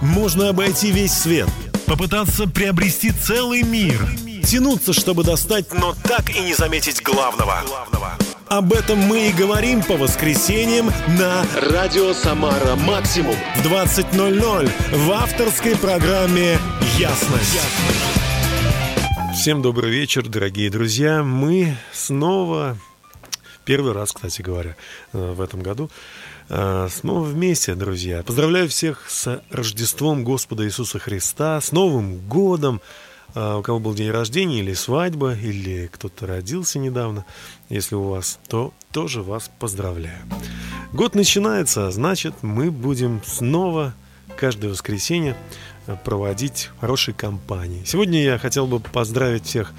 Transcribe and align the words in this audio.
можно 0.00 0.48
обойти 0.48 0.90
весь 0.90 1.12
свет, 1.12 1.48
попытаться 1.86 2.46
приобрести 2.48 3.10
целый 3.10 3.62
мир, 3.62 4.08
тянуться, 4.44 4.92
чтобы 4.92 5.24
достать, 5.24 5.72
но 5.72 5.94
так 6.04 6.30
и 6.34 6.40
не 6.40 6.54
заметить 6.54 7.02
главного. 7.02 7.62
Об 8.48 8.72
этом 8.72 8.98
мы 8.98 9.28
и 9.28 9.32
говорим 9.32 9.82
по 9.82 9.96
воскресеньям 9.96 10.90
на 11.18 11.44
«Радио 11.70 12.14
Самара 12.14 12.76
Максимум» 12.76 13.36
в 13.56 13.66
20.00 13.66 14.70
в 14.96 15.12
авторской 15.12 15.76
программе 15.76 16.58
«Ясность». 16.96 17.60
Всем 19.34 19.60
добрый 19.60 19.90
вечер, 19.90 20.26
дорогие 20.26 20.70
друзья. 20.70 21.22
Мы 21.22 21.76
снова, 21.92 22.78
первый 23.64 23.92
раз, 23.92 24.12
кстати 24.12 24.40
говоря, 24.40 24.76
э, 25.12 25.32
в 25.32 25.40
этом 25.40 25.60
году, 25.60 25.90
снова 26.48 27.22
вместе, 27.22 27.74
друзья. 27.74 28.22
Поздравляю 28.22 28.68
всех 28.68 29.10
с 29.10 29.42
Рождеством 29.50 30.24
Господа 30.24 30.64
Иисуса 30.64 30.98
Христа, 30.98 31.60
с 31.60 31.72
Новым 31.72 32.26
Годом. 32.26 32.80
Э, 33.34 33.56
у 33.56 33.62
кого 33.62 33.78
был 33.78 33.94
день 33.94 34.10
рождения 34.10 34.60
или 34.60 34.72
свадьба, 34.72 35.34
или 35.34 35.88
кто-то 35.92 36.26
родился 36.26 36.78
недавно, 36.78 37.24
если 37.68 37.94
у 37.94 38.02
вас, 38.04 38.38
то 38.48 38.72
тоже 38.92 39.22
вас 39.22 39.50
поздравляю. 39.58 40.22
Год 40.92 41.14
начинается, 41.14 41.90
значит, 41.90 42.34
мы 42.42 42.70
будем 42.70 43.20
снова 43.26 43.94
каждое 44.36 44.70
воскресенье 44.70 45.36
проводить 46.04 46.70
хорошей 46.80 47.14
компании. 47.14 47.82
Сегодня 47.84 48.22
я 48.22 48.38
хотел 48.38 48.66
бы 48.66 48.80
поздравить 48.80 49.46
всех 49.46 49.72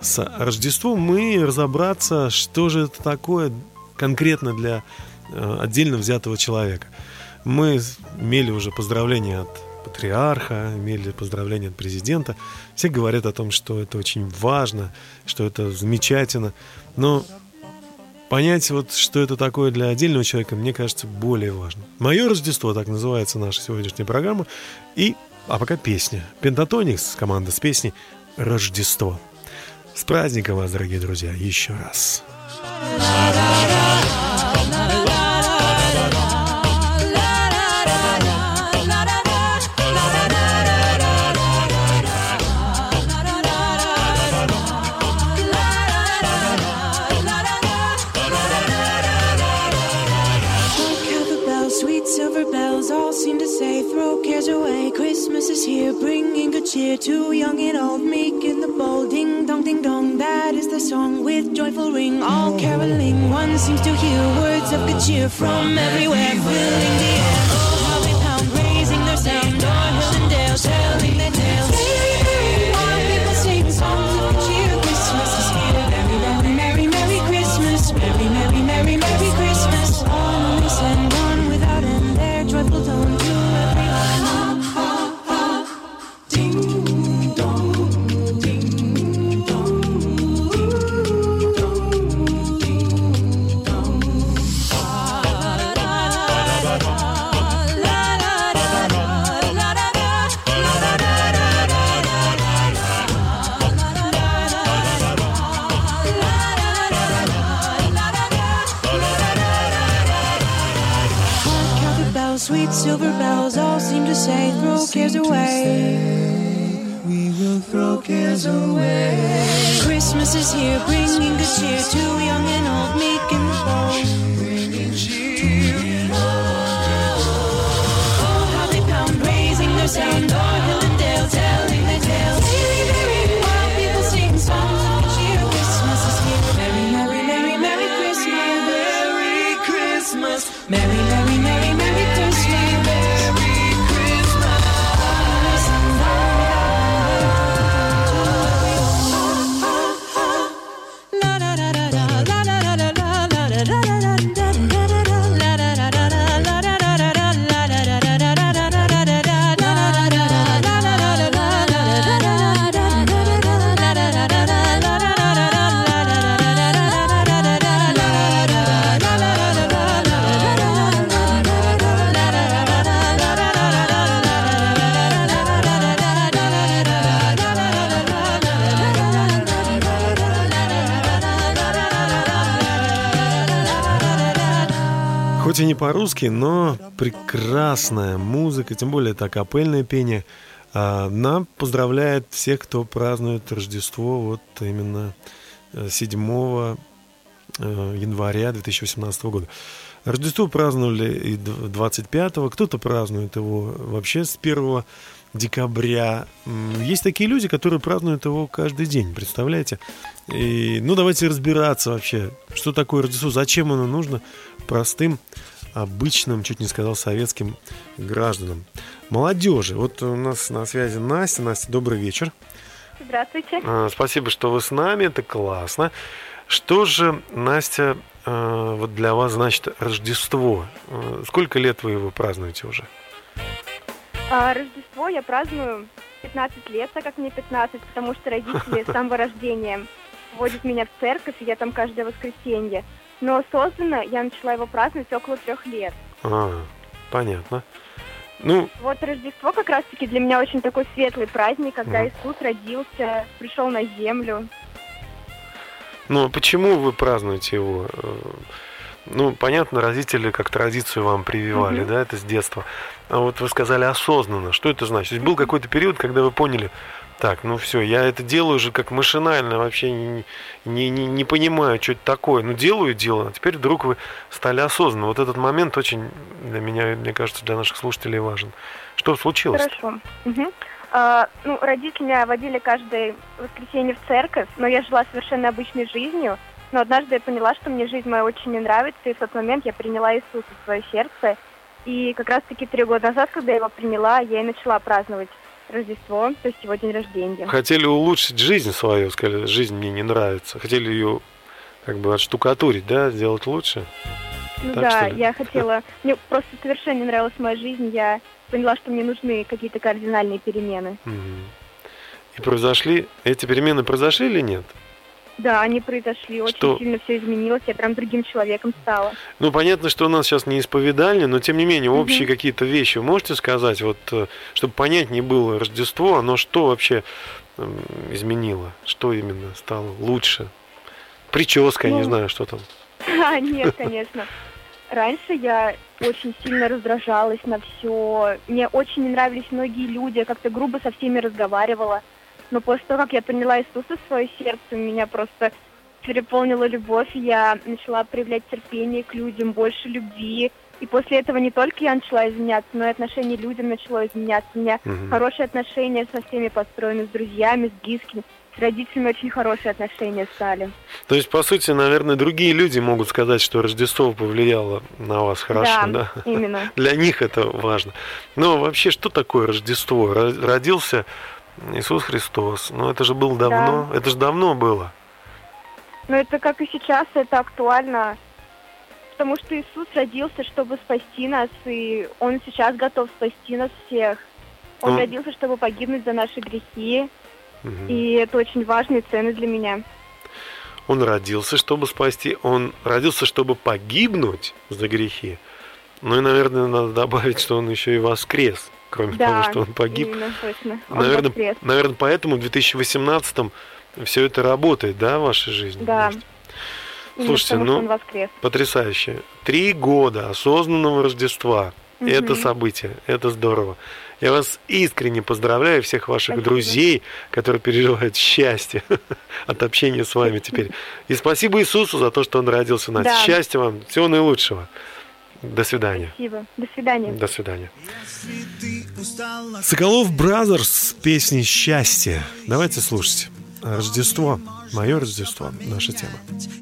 с 0.00 0.18
Рождеством 0.38 1.16
и 1.16 1.38
разобраться, 1.38 2.30
что 2.30 2.68
же 2.68 2.84
это 2.84 3.02
такое 3.02 3.52
конкретно 3.96 4.54
для 4.54 4.82
отдельно 5.60 5.96
взятого 5.96 6.36
человека. 6.36 6.86
Мы 7.44 7.80
имели 8.18 8.50
уже 8.50 8.70
поздравления 8.70 9.40
от 9.40 9.60
патриарха, 9.84 10.72
имели 10.74 11.10
поздравления 11.10 11.68
от 11.68 11.76
президента. 11.76 12.36
Все 12.74 12.88
говорят 12.88 13.26
о 13.26 13.32
том, 13.32 13.50
что 13.50 13.80
это 13.80 13.98
очень 13.98 14.28
важно, 14.40 14.92
что 15.26 15.44
это 15.44 15.70
замечательно. 15.70 16.52
Но 16.96 17.24
понять, 18.30 18.70
вот, 18.70 18.92
что 18.92 19.20
это 19.20 19.36
такое 19.36 19.70
для 19.70 19.88
отдельного 19.88 20.24
человека, 20.24 20.56
мне 20.56 20.72
кажется, 20.72 21.06
более 21.06 21.52
важно. 21.52 21.82
Мое 21.98 22.28
Рождество, 22.28 22.72
так 22.72 22.88
называется 22.88 23.38
наша 23.38 23.60
сегодняшняя 23.60 24.06
программа. 24.06 24.46
И 24.96 25.14
а 25.46 25.58
пока 25.58 25.76
песня. 25.76 26.24
Пентатоникс, 26.40 27.16
команда 27.16 27.50
с 27.50 27.60
песней 27.60 27.92
«Рождество». 28.36 29.20
С 29.94 30.02
праздником 30.04 30.56
вас, 30.56 30.72
дорогие 30.72 30.98
друзья, 30.98 31.32
еще 31.32 31.74
раз. 31.74 32.24
Cheer 56.96 57.14
to 57.14 57.32
young 57.32 57.60
and 57.60 57.76
old, 57.76 58.00
meek 58.00 58.44
and 58.44 58.62
the 58.62 58.68
bold. 58.68 59.10
Ding 59.10 59.46
dong, 59.46 59.64
ding 59.64 59.82
dong, 59.82 60.18
that 60.18 60.54
is 60.54 60.68
the 60.68 60.80
song 60.80 61.24
with 61.24 61.54
joyful 61.54 61.90
ring. 61.92 62.22
All 62.22 62.58
caroling, 62.58 63.30
one 63.30 63.58
seems 63.58 63.80
to 63.82 63.94
hear 63.96 64.20
words 64.40 64.72
of 64.72 64.86
good 64.86 65.00
cheer 65.00 65.28
from 65.28 65.78
everywhere, 65.78 66.30
filling 66.30 66.98
the 66.98 67.14
air. 67.18 67.33
Silver 112.84 113.12
bells 113.18 113.56
all 113.56 113.80
seem 113.80 114.04
to 114.04 114.14
say, 114.14 114.50
throw 114.60 114.86
cares 114.92 115.14
away. 115.14 115.56
We 117.06 117.30
will 117.30 117.60
throw 117.60 117.96
cares 117.96 118.44
away. 118.44 119.78
Christmas 119.80 120.34
is 120.34 120.52
here, 120.52 120.78
bringing 120.84 121.34
good 121.38 121.52
cheer 121.58 121.80
to 121.94 122.02
young 122.28 122.46
and 122.56 122.66
old, 122.76 122.92
meek 123.00 123.26
and 123.36 123.48
bold. 123.64 124.06
Oh, 128.26 128.42
how 128.54 128.66
they 128.72 128.82
pound, 128.92 129.16
raising 129.26 129.72
their 129.78 129.88
sound, 129.88 130.30
Хоть 185.54 185.60
и 185.60 185.66
не 185.66 185.76
по-русски, 185.76 186.26
но 186.26 186.76
прекрасная 186.98 188.18
музыка, 188.18 188.74
тем 188.74 188.90
более 188.90 189.12
это 189.12 189.28
капельное 189.28 189.84
пение. 189.84 190.24
А, 190.72 191.08
нам 191.08 191.46
поздравляет 191.46 192.26
всех, 192.30 192.58
кто 192.58 192.82
празднует 192.82 193.52
Рождество 193.52 194.20
вот 194.20 194.40
именно 194.58 195.14
7 195.88 196.18
э, 196.20 196.76
января 197.60 198.50
2018 198.50 199.24
года. 199.26 199.46
Рождество 200.04 200.48
праздновали 200.48 201.16
и 201.16 201.36
25-го, 201.36 202.50
кто-то 202.50 202.78
празднует 202.78 203.36
его 203.36 203.76
вообще 203.78 204.24
с 204.24 204.36
1 204.42 204.82
декабря. 205.34 206.26
Есть 206.80 207.02
такие 207.02 207.28
люди, 207.28 207.48
которые 207.48 207.80
празднуют 207.80 208.24
его 208.24 208.46
каждый 208.46 208.86
день, 208.86 209.14
представляете? 209.14 209.78
И, 210.32 210.80
ну, 210.82 210.94
давайте 210.94 211.28
разбираться 211.28 211.90
вообще, 211.90 212.30
что 212.54 212.72
такое 212.72 213.02
Рождество, 213.02 213.30
зачем 213.30 213.72
оно 213.72 213.86
нужно 213.86 214.20
простым, 214.66 215.18
обычным, 215.74 216.42
чуть 216.42 216.60
не 216.60 216.66
сказал, 216.66 216.94
советским 216.94 217.56
гражданам. 217.98 218.64
Молодежи. 219.10 219.74
Вот 219.74 220.02
у 220.02 220.14
нас 220.16 220.50
на 220.50 220.64
связи 220.66 220.98
Настя. 220.98 221.42
Настя, 221.42 221.70
добрый 221.70 221.98
вечер. 221.98 222.32
Здравствуйте. 223.00 223.60
А, 223.64 223.88
Спасибо, 223.90 224.30
что 224.30 224.50
вы 224.50 224.60
с 224.60 224.70
нами, 224.70 225.06
это 225.06 225.22
классно. 225.22 225.90
Что 226.46 226.84
же, 226.84 227.22
Настя, 227.30 227.96
а, 228.24 228.76
вот 228.76 228.94
для 228.94 229.14
вас 229.14 229.32
значит 229.32 229.68
Рождество? 229.80 230.64
А, 230.88 231.22
Сколько 231.26 231.58
лет 231.58 231.82
вы 231.82 231.92
его 231.92 232.10
празднуете 232.10 232.66
уже? 232.66 232.84
Рождество 234.30 235.08
я 235.08 235.22
праздную 235.22 235.86
15 236.22 236.70
лет, 236.70 236.90
так 236.92 237.04
как 237.04 237.18
мне 237.18 237.30
15, 237.30 237.80
потому 237.80 238.14
что 238.14 238.30
родители 238.30 238.82
с 238.82 238.92
самого 238.92 239.16
рождения 239.18 239.86
водят 240.36 240.64
меня 240.64 240.86
в 240.86 241.00
церковь, 241.00 241.34
и 241.40 241.44
я 241.44 241.56
там 241.56 241.72
каждое 241.72 242.04
воскресенье. 242.04 242.84
Но 243.24 243.36
осознанно 243.38 244.02
я 244.02 244.22
начала 244.24 244.52
его 244.52 244.66
праздновать 244.66 245.10
около 245.10 245.38
трех 245.38 245.64
лет. 245.64 245.94
А, 246.22 246.60
понятно. 247.10 247.62
Ну, 248.40 248.68
Вот 248.82 249.02
Рождество 249.02 249.50
как 249.52 249.70
раз-таки 249.70 250.06
для 250.06 250.20
меня 250.20 250.38
очень 250.40 250.60
такой 250.60 250.86
светлый 250.92 251.26
праздник, 251.26 251.74
когда 251.74 252.00
Мгм. 252.02 252.08
Иисус 252.08 252.36
родился, 252.42 253.24
пришел 253.38 253.68
на 253.70 253.82
землю. 253.84 254.46
ну, 256.10 256.26
а 256.26 256.28
почему 256.28 256.74
вы 256.80 256.92
празднуете 256.92 257.56
его? 257.56 257.86
Э, 257.94 258.14
Ну, 259.06 259.32
понятно, 259.32 259.82
родители 259.82 260.30
как 260.30 260.48
традицию 260.50 261.04
вам 261.04 261.24
прививали, 261.24 261.80
Мгм. 261.80 261.88
да, 261.88 262.00
это 262.02 262.16
с 262.16 262.22
детства. 262.22 262.64
А 263.10 263.18
вот 263.18 263.38
вы 263.40 263.48
сказали 263.50 263.84
осознанно. 263.84 264.52
Что 264.52 264.70
это 264.70 264.84
значит? 264.86 265.10
То 265.10 265.14
есть 265.16 265.24
был 265.26 265.36
какой-то 265.36 265.68
период, 265.68 265.96
когда 265.98 266.22
вы 266.22 266.30
поняли, 266.30 266.70
так, 267.24 267.42
ну 267.42 267.56
все, 267.56 267.80
я 267.80 268.04
это 268.04 268.22
делаю 268.22 268.56
уже 268.56 268.70
как 268.70 268.90
машинально, 268.90 269.56
вообще 269.56 269.90
не, 269.90 270.24
не, 270.66 270.90
не, 270.90 271.06
не 271.06 271.24
понимаю, 271.24 271.82
что 271.82 271.92
это 271.92 272.02
такое. 272.04 272.42
Ну, 272.42 272.52
делаю, 272.52 272.92
делаю. 272.92 273.28
А 273.28 273.32
теперь 273.32 273.56
вдруг 273.56 273.86
вы 273.86 273.96
стали 274.28 274.60
осознанно. 274.60 275.06
Вот 275.06 275.18
этот 275.18 275.38
момент 275.38 275.78
очень 275.78 276.10
для 276.42 276.60
меня, 276.60 276.94
мне 276.96 277.14
кажется, 277.14 277.42
для 277.42 277.56
наших 277.56 277.78
слушателей 277.78 278.18
важен. 278.18 278.52
Что 278.96 279.16
случилось? 279.16 279.62
Хорошо. 279.62 280.00
Мгм. 280.26 280.52
А, 280.92 281.30
ну, 281.44 281.56
родители 281.62 282.04
меня 282.04 282.26
водили 282.26 282.58
каждое 282.58 283.14
воскресенье 283.38 283.94
в 283.94 284.06
церковь, 284.06 284.48
но 284.58 284.66
я 284.66 284.82
жила 284.82 285.06
совершенно 285.10 285.48
обычной 285.48 285.88
жизнью. 285.88 286.36
Но 286.72 286.82
однажды 286.82 287.14
я 287.14 287.20
поняла, 287.22 287.54
что 287.54 287.70
мне 287.70 287.86
жизнь 287.86 288.06
моя 288.06 288.24
очень 288.24 288.52
не 288.52 288.60
нравится, 288.60 289.00
и 289.08 289.14
в 289.14 289.18
тот 289.18 289.34
момент 289.34 289.64
я 289.64 289.72
приняла 289.72 290.14
Иисуса 290.14 290.44
в 290.60 290.64
свое 290.66 290.84
сердце. 290.92 291.38
И 291.86 292.12
как 292.12 292.28
раз-таки 292.28 292.66
три 292.66 292.84
года 292.84 293.08
назад, 293.08 293.30
когда 293.32 293.52
я 293.52 293.56
его 293.56 293.70
приняла, 293.70 294.18
я 294.20 294.42
и 294.42 294.44
начала 294.44 294.78
праздновать 294.78 295.30
Рождество, 295.68 296.32
то 296.42 296.48
есть 296.48 296.62
его 296.62 296.74
день 296.74 296.92
рождения. 296.92 297.46
Хотели 297.46 297.86
улучшить 297.86 298.38
жизнь 298.38 298.72
свою, 298.72 299.10
сказали, 299.10 299.46
жизнь 299.46 299.74
мне 299.74 299.90
не 299.90 300.02
нравится. 300.02 300.58
Хотели 300.58 300.90
ее 300.90 301.20
как 301.84 301.98
бы 301.98 302.14
отштукатурить, 302.14 302.86
да, 302.86 303.10
сделать 303.10 303.46
лучше. 303.46 303.84
Ну 304.62 304.74
Так, 304.74 304.82
да, 304.82 305.06
я 305.06 305.32
хотела... 305.32 305.82
Мне 306.02 306.16
просто 306.28 306.48
совершенно 306.62 306.98
не 306.98 307.04
нравилась 307.04 307.34
моя 307.38 307.56
жизнь. 307.56 307.90
Я 307.92 308.20
поняла, 308.50 308.76
что 308.76 308.90
мне 308.90 309.04
нужны 309.04 309.44
какие-то 309.44 309.78
кардинальные 309.78 310.38
перемены. 310.38 310.96
И 312.36 312.40
произошли, 312.40 313.06
эти 313.22 313.46
перемены 313.46 313.84
произошли 313.84 314.26
или 314.26 314.40
нет? 314.40 314.64
Да, 315.38 315.62
они 315.62 315.80
произошли, 315.80 316.40
очень 316.40 316.56
Что? 316.56 316.78
сильно 316.78 316.98
все 317.04 317.16
изменилось, 317.16 317.62
я 317.66 317.74
прям 317.74 317.94
другим 317.94 318.22
человеком 318.22 318.72
стала. 318.82 319.12
Ну, 319.40 319.50
понятно, 319.50 319.88
что 319.88 320.06
у 320.06 320.08
нас 320.08 320.26
сейчас 320.26 320.46
не 320.46 320.60
исповедальня, 320.60 321.26
но 321.26 321.40
тем 321.40 321.56
не 321.56 321.64
менее, 321.66 321.90
общие 321.90 322.26
какие-то 322.26 322.64
вещи 322.64 322.98
вы 322.98 323.04
можете 323.04 323.34
сказать, 323.34 323.82
вот, 323.82 323.96
э, 324.12 324.26
чтобы 324.54 324.74
понятнее 324.74 325.22
было 325.22 325.58
Рождество, 325.58 326.16
оно 326.18 326.36
что 326.36 326.66
вообще 326.66 327.02
м, 327.58 327.76
изменило? 328.12 328.72
Что 328.84 329.12
именно 329.12 329.52
стало 329.56 329.90
лучше? 329.98 330.48
Прическа, 331.32 331.88
я 331.88 331.94
не 331.94 332.00
Ну, 332.00 332.04
знаю, 332.04 332.28
что 332.28 332.44
там. 332.44 332.60
А, 333.24 333.40
нет, 333.40 333.74
конечно. 333.76 334.26
Раньше 334.90 335.32
я 335.34 335.74
очень 336.00 336.34
сильно 336.44 336.68
раздражалась 336.68 337.40
на 337.44 337.58
все. 337.58 338.38
Мне 338.46 338.68
очень 338.68 339.02
не 339.02 339.08
нравились 339.08 339.46
многие 339.50 339.86
люди, 339.88 340.18
я 340.18 340.24
как-то 340.24 340.48
грубо 340.50 340.78
со 340.82 340.92
всеми 340.92 341.18
разговаривала. 341.18 342.02
Но 342.50 342.60
после 342.60 342.84
того, 342.86 343.02
как 343.02 343.12
я 343.12 343.22
приняла 343.22 343.58
Иисуса 343.60 343.96
в 343.96 344.06
свое 344.08 344.28
сердце, 344.38 344.58
меня 344.72 345.06
просто 345.06 345.52
переполнила 346.02 346.64
любовь, 346.66 347.08
я 347.14 347.58
начала 347.64 348.04
проявлять 348.04 348.42
терпение 348.50 349.02
к 349.02 349.14
людям, 349.14 349.52
больше 349.52 349.88
любви. 349.88 350.52
И 350.80 350.86
после 350.86 351.20
этого 351.20 351.38
не 351.38 351.50
только 351.50 351.84
я 351.84 351.94
начала 351.94 352.28
изменяться, 352.28 352.68
но 352.72 352.86
и 352.86 352.90
отношение 352.90 353.38
к 353.38 353.40
людям 353.40 353.68
начало 353.70 354.06
изменяться. 354.06 354.50
У 354.54 354.58
меня 354.58 354.80
Мгм. 354.84 355.08
хорошие 355.08 355.44
отношения 355.46 356.06
со 356.12 356.20
всеми 356.22 356.48
построены, 356.48 357.06
с 357.06 357.08
друзьями, 357.08 357.68
с 357.68 357.84
близкими. 357.84 358.22
С 358.56 358.58
родителями 358.60 359.08
очень 359.08 359.30
хорошие 359.30 359.72
отношения 359.72 360.28
стали. 360.36 360.70
То 361.08 361.16
есть, 361.16 361.28
по 361.28 361.42
сути, 361.42 361.72
наверное, 361.72 362.14
другие 362.14 362.52
люди 362.52 362.78
могут 362.78 363.08
сказать, 363.08 363.40
что 363.40 363.62
Рождество 363.62 364.12
повлияло 364.12 364.80
на 364.98 365.24
вас 365.24 365.42
хорошо, 365.42 365.86
да? 365.88 366.12
именно. 366.24 366.70
Для 366.76 366.94
них 366.94 367.20
это 367.20 367.42
важно. 367.46 367.92
Но 368.36 368.58
вообще, 368.58 368.90
что 368.92 369.08
такое 369.08 369.48
Рождество? 369.48 370.12
Ро- 370.12 370.40
Родился 370.46 371.04
Иисус 371.74 372.02
Христос. 372.02 372.70
Ну, 372.70 372.90
это 372.90 373.04
же 373.04 373.14
было 373.14 373.36
давно. 373.36 373.88
Это 373.94 374.10
же 374.10 374.16
давно 374.16 374.54
было. 374.54 374.92
Но 376.08 376.16
это 376.16 376.38
как 376.38 376.60
и 376.60 376.68
сейчас, 376.70 377.06
это 377.14 377.38
актуально, 377.38 378.18
потому 379.12 379.36
что 379.36 379.58
Иисус 379.58 379.86
родился, 379.94 380.44
чтобы 380.44 380.76
спасти 380.76 381.28
нас, 381.28 381.48
и 381.64 382.08
Он 382.20 382.40
сейчас 382.44 382.76
готов 382.76 383.08
спасти 383.16 383.56
нас 383.56 383.70
всех. 383.86 384.18
Он 384.82 384.92
Ну. 384.92 384.98
родился, 384.98 385.32
чтобы 385.32 385.56
погибнуть 385.56 386.04
за 386.04 386.12
наши 386.12 386.40
грехи, 386.40 387.08
Мгм. 387.62 387.86
и 387.88 388.12
это 388.14 388.36
очень 388.36 388.64
важные 388.66 389.02
цены 389.10 389.32
для 389.32 389.46
меня. 389.46 389.80
Он 390.88 391.02
родился, 391.02 391.56
чтобы 391.56 391.86
спасти. 391.86 392.36
Он 392.42 392.74
родился, 392.84 393.24
чтобы 393.24 393.54
погибнуть 393.54 394.54
за 394.68 394.86
грехи. 394.88 395.38
Ну 396.04 396.18
и, 396.18 396.20
наверное, 396.20 396.66
надо 396.66 396.88
добавить, 396.88 397.40
что 397.40 397.56
он 397.56 397.70
еще 397.70 397.94
и 397.94 397.98
воскрес. 397.98 398.70
Кроме 398.90 399.14
да, 399.16 399.26
того, 399.26 399.42
что 399.50 399.60
он 399.60 399.72
погиб. 399.72 400.08
именно, 400.08 400.32
точно. 400.38 400.78
Он 400.90 400.98
Наверное, 400.98 401.28
воскрес. 401.30 401.56
наверное, 401.62 401.96
поэтому 401.98 402.36
в 402.36 402.40
2018-м 402.40 403.50
все 404.04 404.26
это 404.26 404.42
работает, 404.42 404.98
да, 404.98 405.18
в 405.18 405.22
вашей 405.22 405.54
жизни? 405.54 405.82
Да. 405.82 406.12
Может? 406.12 406.20
Слушайте, 407.26 407.56
ну. 407.56 407.98
Потрясающе. 408.42 409.22
Три 409.44 409.72
года 409.72 410.28
осознанного 410.28 411.04
Рождества. 411.04 411.72
Это 412.00 412.34
Мгм. 412.34 412.42
событие, 412.42 412.96
это 413.06 413.30
здорово. 413.30 413.78
Я 414.20 414.32
вас 414.32 414.60
искренне 414.68 415.22
поздравляю, 415.22 415.82
всех 415.82 416.08
ваших 416.08 416.34
Спасибо. 416.34 416.44
друзей, 416.44 417.02
которые 417.30 417.60
переживают 417.60 418.14
счастье 418.14 418.82
от 419.46 419.62
общения 419.62 420.04
с 420.04 420.14
вами 420.14 420.38
теперь. 420.38 420.70
И 421.08 421.14
спасибо 421.14 421.60
Иисусу 421.60 421.96
за 421.96 422.10
то, 422.10 422.22
что 422.22 422.40
Он 422.40 422.48
родился 422.48 422.90
у 422.90 422.94
нас. 422.94 423.04
Да. 423.04 423.16
Счастья 423.24 423.58
вам, 423.58 423.80
всего 423.88 424.08
наилучшего. 424.08 424.68
До 425.52 425.64
свидания. 425.64 426.08
Спасибо. 426.14 426.46
До 426.56 426.66
свидания. 426.74 427.12
До 427.12 427.26
свидания. 427.26 427.70
Sokolov 429.62 430.12
Brothers 430.12 430.68
с 430.68 430.92
песней 430.92 431.42
«Счастье». 431.42 432.22
Давайте 432.46 432.80
слушать. 432.80 433.30
Рождество. 433.62 434.40
Мое 434.72 435.00
Рождество. 435.00 435.52
Наша 435.62 435.92
тема. 435.92 436.12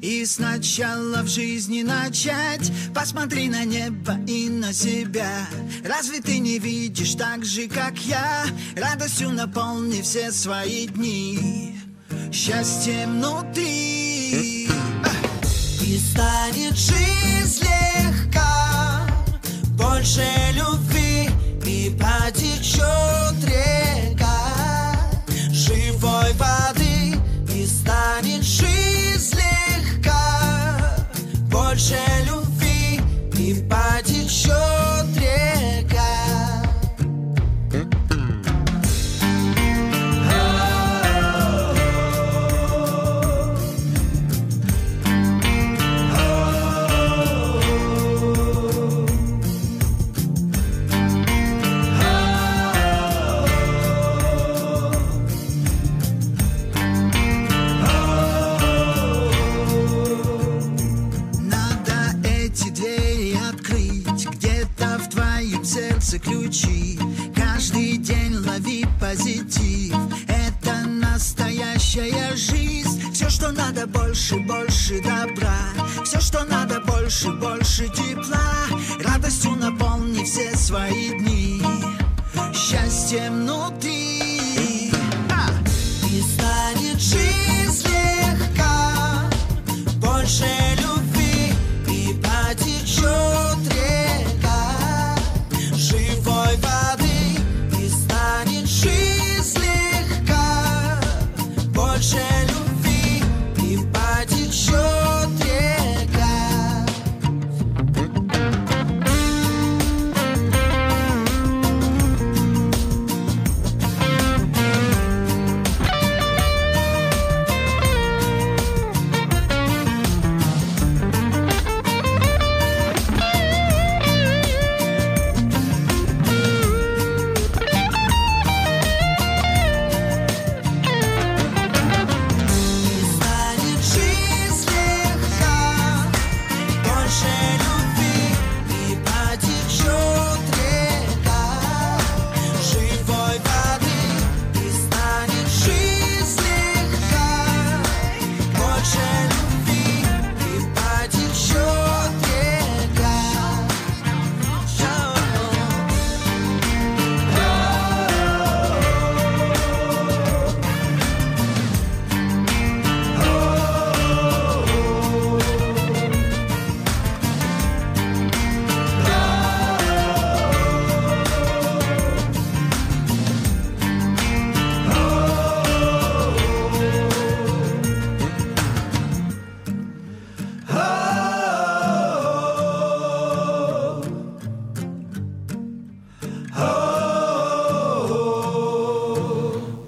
И 0.01 0.25
сначала 0.25 1.21
в 1.23 1.27
жизни 1.27 1.81
начать 1.81 2.71
Посмотри 2.93 3.49
на 3.49 3.65
небо 3.65 4.17
и 4.27 4.47
на 4.49 4.71
себя 4.71 5.47
Разве 5.83 6.21
ты 6.21 6.39
не 6.39 6.59
видишь 6.59 7.15
так 7.15 7.43
же, 7.43 7.67
как 7.67 7.97
я 7.97 8.45
Радостью 8.77 9.31
наполни 9.31 10.01
все 10.01 10.31
свои 10.31 10.87
дни 10.87 11.77
Счастьем 12.31 13.17
внутри 13.17 14.67
И 15.81 15.97
станет 15.97 16.77
жизнь 16.77 17.72
Больше 19.83 20.23
любви. 20.53 21.29
И 21.65 21.95
потечет 21.99 23.22
ключи. 66.23 66.97
Каждый 67.35 67.97
день 67.97 68.35
лови 68.35 68.85
позитив. 68.99 69.95
Это 70.27 70.87
настоящая 70.87 72.35
жизнь. 72.35 73.01
Все, 73.13 73.29
что 73.29 73.51
надо, 73.51 73.85
больше, 73.87 74.37
больше 74.39 75.01
добра. 75.01 75.57
Все, 76.03 76.19
что 76.19 76.43
надо, 76.45 76.79
больше, 76.81 77.31
больше 77.31 77.87
тепла. 77.89 78.53
Радостью 79.03 79.51
наполни 79.51 80.23
все 80.23 80.55
свои 80.55 81.09
дни. 81.19 81.61
Счастьем 82.53 83.43
внутри. 83.43 84.91
А! 85.29 85.49
И 86.11 86.21
станет 86.21 86.99
жизнь 86.99 87.87
легка. 87.87 89.29
Больше 89.97 90.62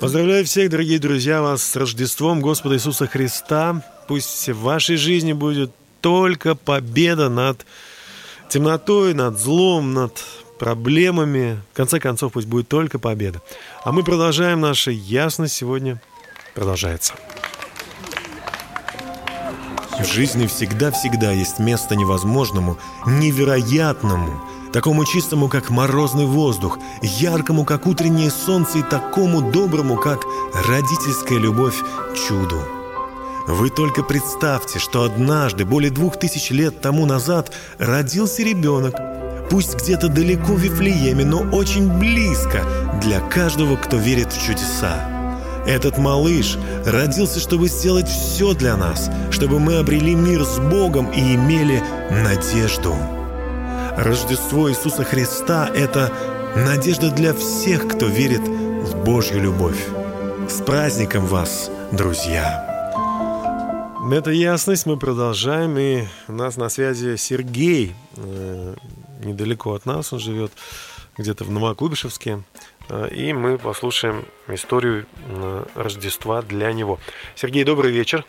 Поздравляю 0.05 0.45
всех, 0.45 0.69
дорогие 0.69 0.99
друзья, 0.99 1.41
вас 1.41 1.63
с 1.63 1.75
Рождеством 1.75 2.39
Господа 2.39 2.75
Иисуса 2.75 3.07
Христа. 3.07 3.81
Пусть 4.07 4.49
в 4.49 4.61
вашей 4.61 4.97
жизни 4.97 5.33
будет 5.33 5.71
только 5.99 6.53
победа 6.53 7.27
над 7.27 7.65
темнотой, 8.47 9.15
над 9.15 9.39
злом, 9.39 9.95
над 9.95 10.23
проблемами. 10.59 11.59
В 11.73 11.75
конце 11.75 11.99
концов, 11.99 12.33
пусть 12.33 12.45
будет 12.45 12.67
только 12.67 12.99
победа. 12.99 13.41
А 13.83 13.91
мы 13.91 14.03
продолжаем 14.03 14.61
наша 14.61 14.91
ясность 14.91 15.55
сегодня 15.55 15.99
продолжается. 16.53 17.15
В 19.99 20.05
жизни 20.05 20.45
всегда-всегда 20.45 21.31
есть 21.31 21.57
место 21.57 21.95
невозможному, 21.95 22.77
невероятному, 23.07 24.39
такому 24.75 25.05
чистому, 25.05 25.47
как 25.47 25.69
морозный 25.69 26.25
воздух, 26.25 26.79
яркому, 27.01 27.63
как 27.63 27.87
утреннее 27.87 28.29
солнце, 28.29 28.79
и 28.79 28.81
такому 28.81 29.41
доброму, 29.41 29.95
как 29.95 30.25
родительская 30.67 31.39
любовь 31.39 31.81
чуду. 32.13 32.59
Вы 33.47 33.69
только 33.69 34.03
представьте, 34.03 34.79
что 34.79 35.03
однажды, 35.03 35.63
более 35.63 35.91
двух 35.91 36.19
тысяч 36.19 36.49
лет 36.51 36.81
тому 36.81 37.05
назад, 37.05 37.53
родился 37.77 38.43
ребенок, 38.43 38.95
пусть 39.49 39.75
где-то 39.75 40.09
далеко 40.09 40.51
в 40.51 40.59
Вифлееме, 40.59 41.23
но 41.23 41.39
очень 41.57 41.89
близко 41.97 42.61
для 43.01 43.21
каждого, 43.21 43.77
кто 43.77 43.95
верит 43.95 44.33
в 44.33 44.45
чудеса. 44.45 44.99
Этот 45.65 45.97
малыш 45.97 46.57
родился, 46.85 47.39
чтобы 47.39 47.69
сделать 47.69 48.09
все 48.09 48.53
для 48.53 48.75
нас, 48.75 49.09
чтобы 49.31 49.57
мы 49.61 49.77
обрели 49.77 50.15
мир 50.15 50.43
с 50.43 50.59
Богом 50.59 51.11
и 51.11 51.35
имели 51.35 51.81
надежду. 52.11 52.93
Рождество 53.97 54.69
Иисуса 54.69 55.05
Христа– 55.05 55.71
это 55.73 56.11
надежда 56.53 57.11
для 57.11 57.33
всех, 57.33 57.87
кто 57.87 58.07
верит 58.07 58.41
в 58.41 59.03
Божью 59.05 59.41
любовь. 59.41 59.87
С 60.49 60.61
праздником 60.61 61.25
вас, 61.25 61.71
друзья! 61.93 62.65
Это 64.11 64.31
ясность, 64.31 64.85
мы 64.85 64.97
продолжаем, 64.97 65.77
и 65.77 66.03
у 66.27 66.33
нас 66.33 66.57
на 66.57 66.67
связи 66.67 67.15
Сергей, 67.15 67.95
э, 68.17 68.75
недалеко 69.23 69.73
от 69.73 69.85
нас, 69.85 70.11
он 70.11 70.19
живет 70.19 70.51
где-то 71.17 71.45
в 71.45 71.51
Новокуйбышевске. 71.51 72.43
Э, 72.89 73.07
и 73.07 73.31
мы 73.31 73.57
послушаем 73.57 74.25
историю 74.49 75.05
э, 75.29 75.65
Рождества 75.73 76.41
для 76.41 76.73
него. 76.73 76.99
Сергей, 77.35 77.63
добрый 77.63 77.93
вечер. 77.93 78.25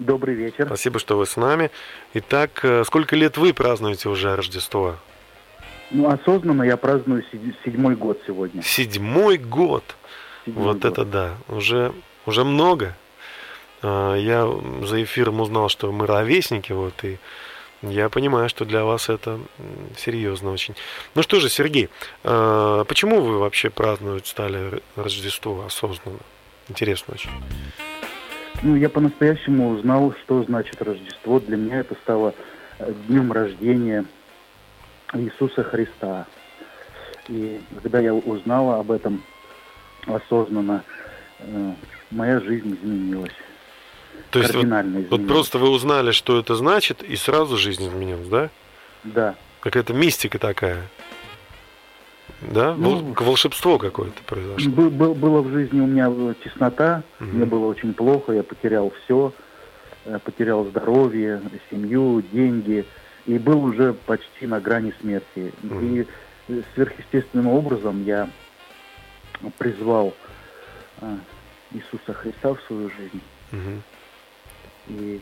Добрый 0.00 0.34
вечер. 0.34 0.64
Спасибо, 0.66 0.98
что 0.98 1.18
вы 1.18 1.26
с 1.26 1.36
нами. 1.36 1.70
Итак, 2.14 2.60
э, 2.64 2.84
сколько 2.84 3.14
лет 3.16 3.36
вы 3.36 3.52
празднуете 3.52 4.08
уже 4.08 4.34
Рождество? 4.34 4.96
Ну, 5.90 6.08
осознанно 6.08 6.62
я 6.62 6.78
праздную 6.78 7.22
седьмой 7.64 7.96
год 7.96 8.18
сегодня. 8.26 8.62
Седьмой 8.62 9.36
год? 9.36 9.84
Седьмой 10.46 10.64
вот 10.64 10.78
год. 10.78 10.84
это 10.86 11.04
да. 11.04 11.34
Уже, 11.48 11.92
уже 12.24 12.44
много. 12.44 12.96
Я 13.82 14.46
за 14.84 15.02
эфиром 15.02 15.40
узнал, 15.40 15.68
что 15.70 15.90
мы 15.90 16.06
ровесники, 16.06 16.72
вот, 16.72 17.02
и 17.02 17.18
я 17.82 18.10
понимаю, 18.10 18.50
что 18.50 18.66
для 18.66 18.84
вас 18.84 19.08
это 19.08 19.40
серьезно 19.96 20.50
очень. 20.50 20.74
Ну 21.14 21.22
что 21.22 21.40
же, 21.40 21.48
Сергей, 21.48 21.88
а, 22.22 22.84
почему 22.84 23.22
вы 23.22 23.38
вообще 23.38 23.70
праздновать 23.70 24.26
стали 24.26 24.82
Рождество 24.96 25.64
осознанно? 25.64 26.18
Интересно 26.68 27.14
очень. 27.14 27.30
Ну, 28.62 28.76
я 28.76 28.90
по-настоящему 28.90 29.70
узнал, 29.70 30.14
что 30.22 30.42
значит 30.42 30.80
Рождество. 30.82 31.40
Для 31.40 31.56
меня 31.56 31.80
это 31.80 31.94
стало 32.02 32.34
э, 32.78 32.92
днем 33.08 33.32
рождения 33.32 34.04
Иисуса 35.14 35.62
Христа. 35.62 36.26
И 37.28 37.60
когда 37.82 38.00
я 38.00 38.12
узнала 38.12 38.80
об 38.80 38.90
этом 38.90 39.22
осознанно, 40.06 40.84
э, 41.38 41.72
моя 42.10 42.40
жизнь 42.40 42.74
изменилась. 42.74 43.32
То 44.30 44.40
есть 44.40 44.54
вот, 44.54 44.66
вот 45.10 45.26
просто 45.26 45.58
вы 45.58 45.70
узнали, 45.70 46.10
что 46.10 46.38
это 46.38 46.54
значит, 46.54 47.02
и 47.02 47.16
сразу 47.16 47.56
жизнь 47.56 47.88
изменилась, 47.88 48.28
да? 48.28 48.50
Да. 49.04 49.34
Какая-то 49.60 49.94
мистика 49.94 50.38
такая. 50.38 50.82
Да? 52.40 52.74
Ну, 52.74 53.14
волшебство 53.18 53.78
какое-то 53.78 54.22
произошло. 54.24 54.70
Был, 54.70 54.90
был, 54.90 55.14
было 55.14 55.40
в 55.42 55.50
жизни 55.50 55.80
у 55.80 55.86
меня 55.86 56.34
теснота, 56.42 57.02
угу. 57.18 57.30
мне 57.30 57.44
было 57.44 57.66
очень 57.66 57.94
плохо, 57.94 58.32
я 58.32 58.42
потерял 58.42 58.92
все, 59.04 59.32
э, 60.04 60.18
потерял 60.24 60.64
здоровье, 60.64 61.42
семью, 61.70 62.22
деньги, 62.32 62.84
и 63.26 63.38
был 63.38 63.64
уже 63.64 63.92
почти 63.92 64.46
на 64.46 64.60
грани 64.60 64.94
смерти. 65.00 65.52
Угу. 65.62 65.80
И 65.80 66.06
сверхъестественным 66.74 67.48
образом 67.48 68.04
я 68.04 68.28
призвал 69.58 70.14
э, 71.00 71.16
Иисуса 71.72 72.12
Христа 72.14 72.54
в 72.54 72.60
свою 72.66 72.90
жизнь. 72.90 73.20
Угу 73.52 73.82
и 74.90 75.20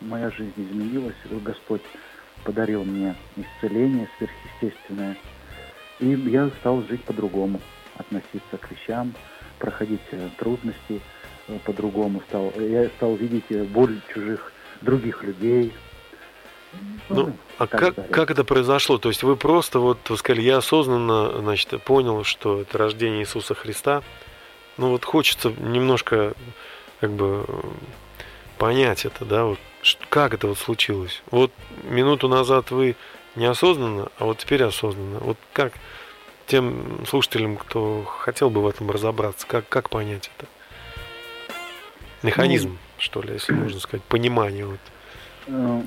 моя 0.00 0.30
жизнь 0.30 0.52
изменилась. 0.56 1.16
Господь 1.30 1.82
подарил 2.44 2.84
мне 2.84 3.14
исцеление 3.36 4.08
сверхъестественное. 4.18 5.16
И 6.00 6.06
я 6.06 6.50
стал 6.60 6.82
жить 6.88 7.04
по-другому, 7.04 7.60
относиться 7.96 8.56
к 8.58 8.70
вещам, 8.70 9.14
проходить 9.58 10.00
э, 10.10 10.28
трудности 10.38 11.00
э, 11.48 11.58
по-другому 11.64 12.22
стал. 12.28 12.52
Я 12.58 12.88
стал 12.96 13.14
видеть 13.14 13.44
э, 13.50 13.64
боль 13.64 14.00
чужих 14.12 14.52
других 14.80 15.22
людей. 15.22 15.72
Ну, 17.08 17.26
ну 17.26 17.36
а 17.58 17.66
как, 17.66 18.10
как 18.10 18.30
это 18.30 18.42
произошло? 18.42 18.98
То 18.98 19.08
есть 19.08 19.22
вы 19.22 19.36
просто 19.36 19.78
вот 19.78 19.98
сказали, 20.16 20.42
я 20.42 20.58
осознанно, 20.58 21.40
значит, 21.40 21.80
понял, 21.82 22.24
что 22.24 22.62
это 22.62 22.78
рождение 22.78 23.22
Иисуса 23.22 23.54
Христа. 23.54 24.02
Ну 24.76 24.90
вот 24.90 25.04
хочется 25.04 25.52
немножко 25.52 26.34
как 27.00 27.12
бы 27.12 27.46
понять 28.58 29.04
это, 29.04 29.24
да, 29.24 29.44
вот 29.44 29.58
как 30.08 30.34
это 30.34 30.48
вот 30.48 30.58
случилось. 30.58 31.22
Вот 31.30 31.52
минуту 31.84 32.28
назад 32.28 32.70
вы 32.70 32.96
неосознанно, 33.36 34.08
а 34.18 34.24
вот 34.24 34.38
теперь 34.38 34.62
осознанно. 34.62 35.18
Вот 35.20 35.38
как 35.52 35.72
тем 36.46 37.04
слушателям, 37.06 37.56
кто 37.56 38.04
хотел 38.04 38.50
бы 38.50 38.62
в 38.62 38.68
этом 38.68 38.90
разобраться, 38.90 39.46
как, 39.46 39.68
как 39.68 39.90
понять 39.90 40.30
это? 40.36 40.46
Механизм, 42.22 42.70
ну, 42.70 42.76
что 42.98 43.22
ли, 43.22 43.34
если 43.34 43.52
можно 43.52 43.80
сказать, 43.80 44.02
понимание 44.04 44.66
вот. 44.66 44.80
Э, 45.46 45.80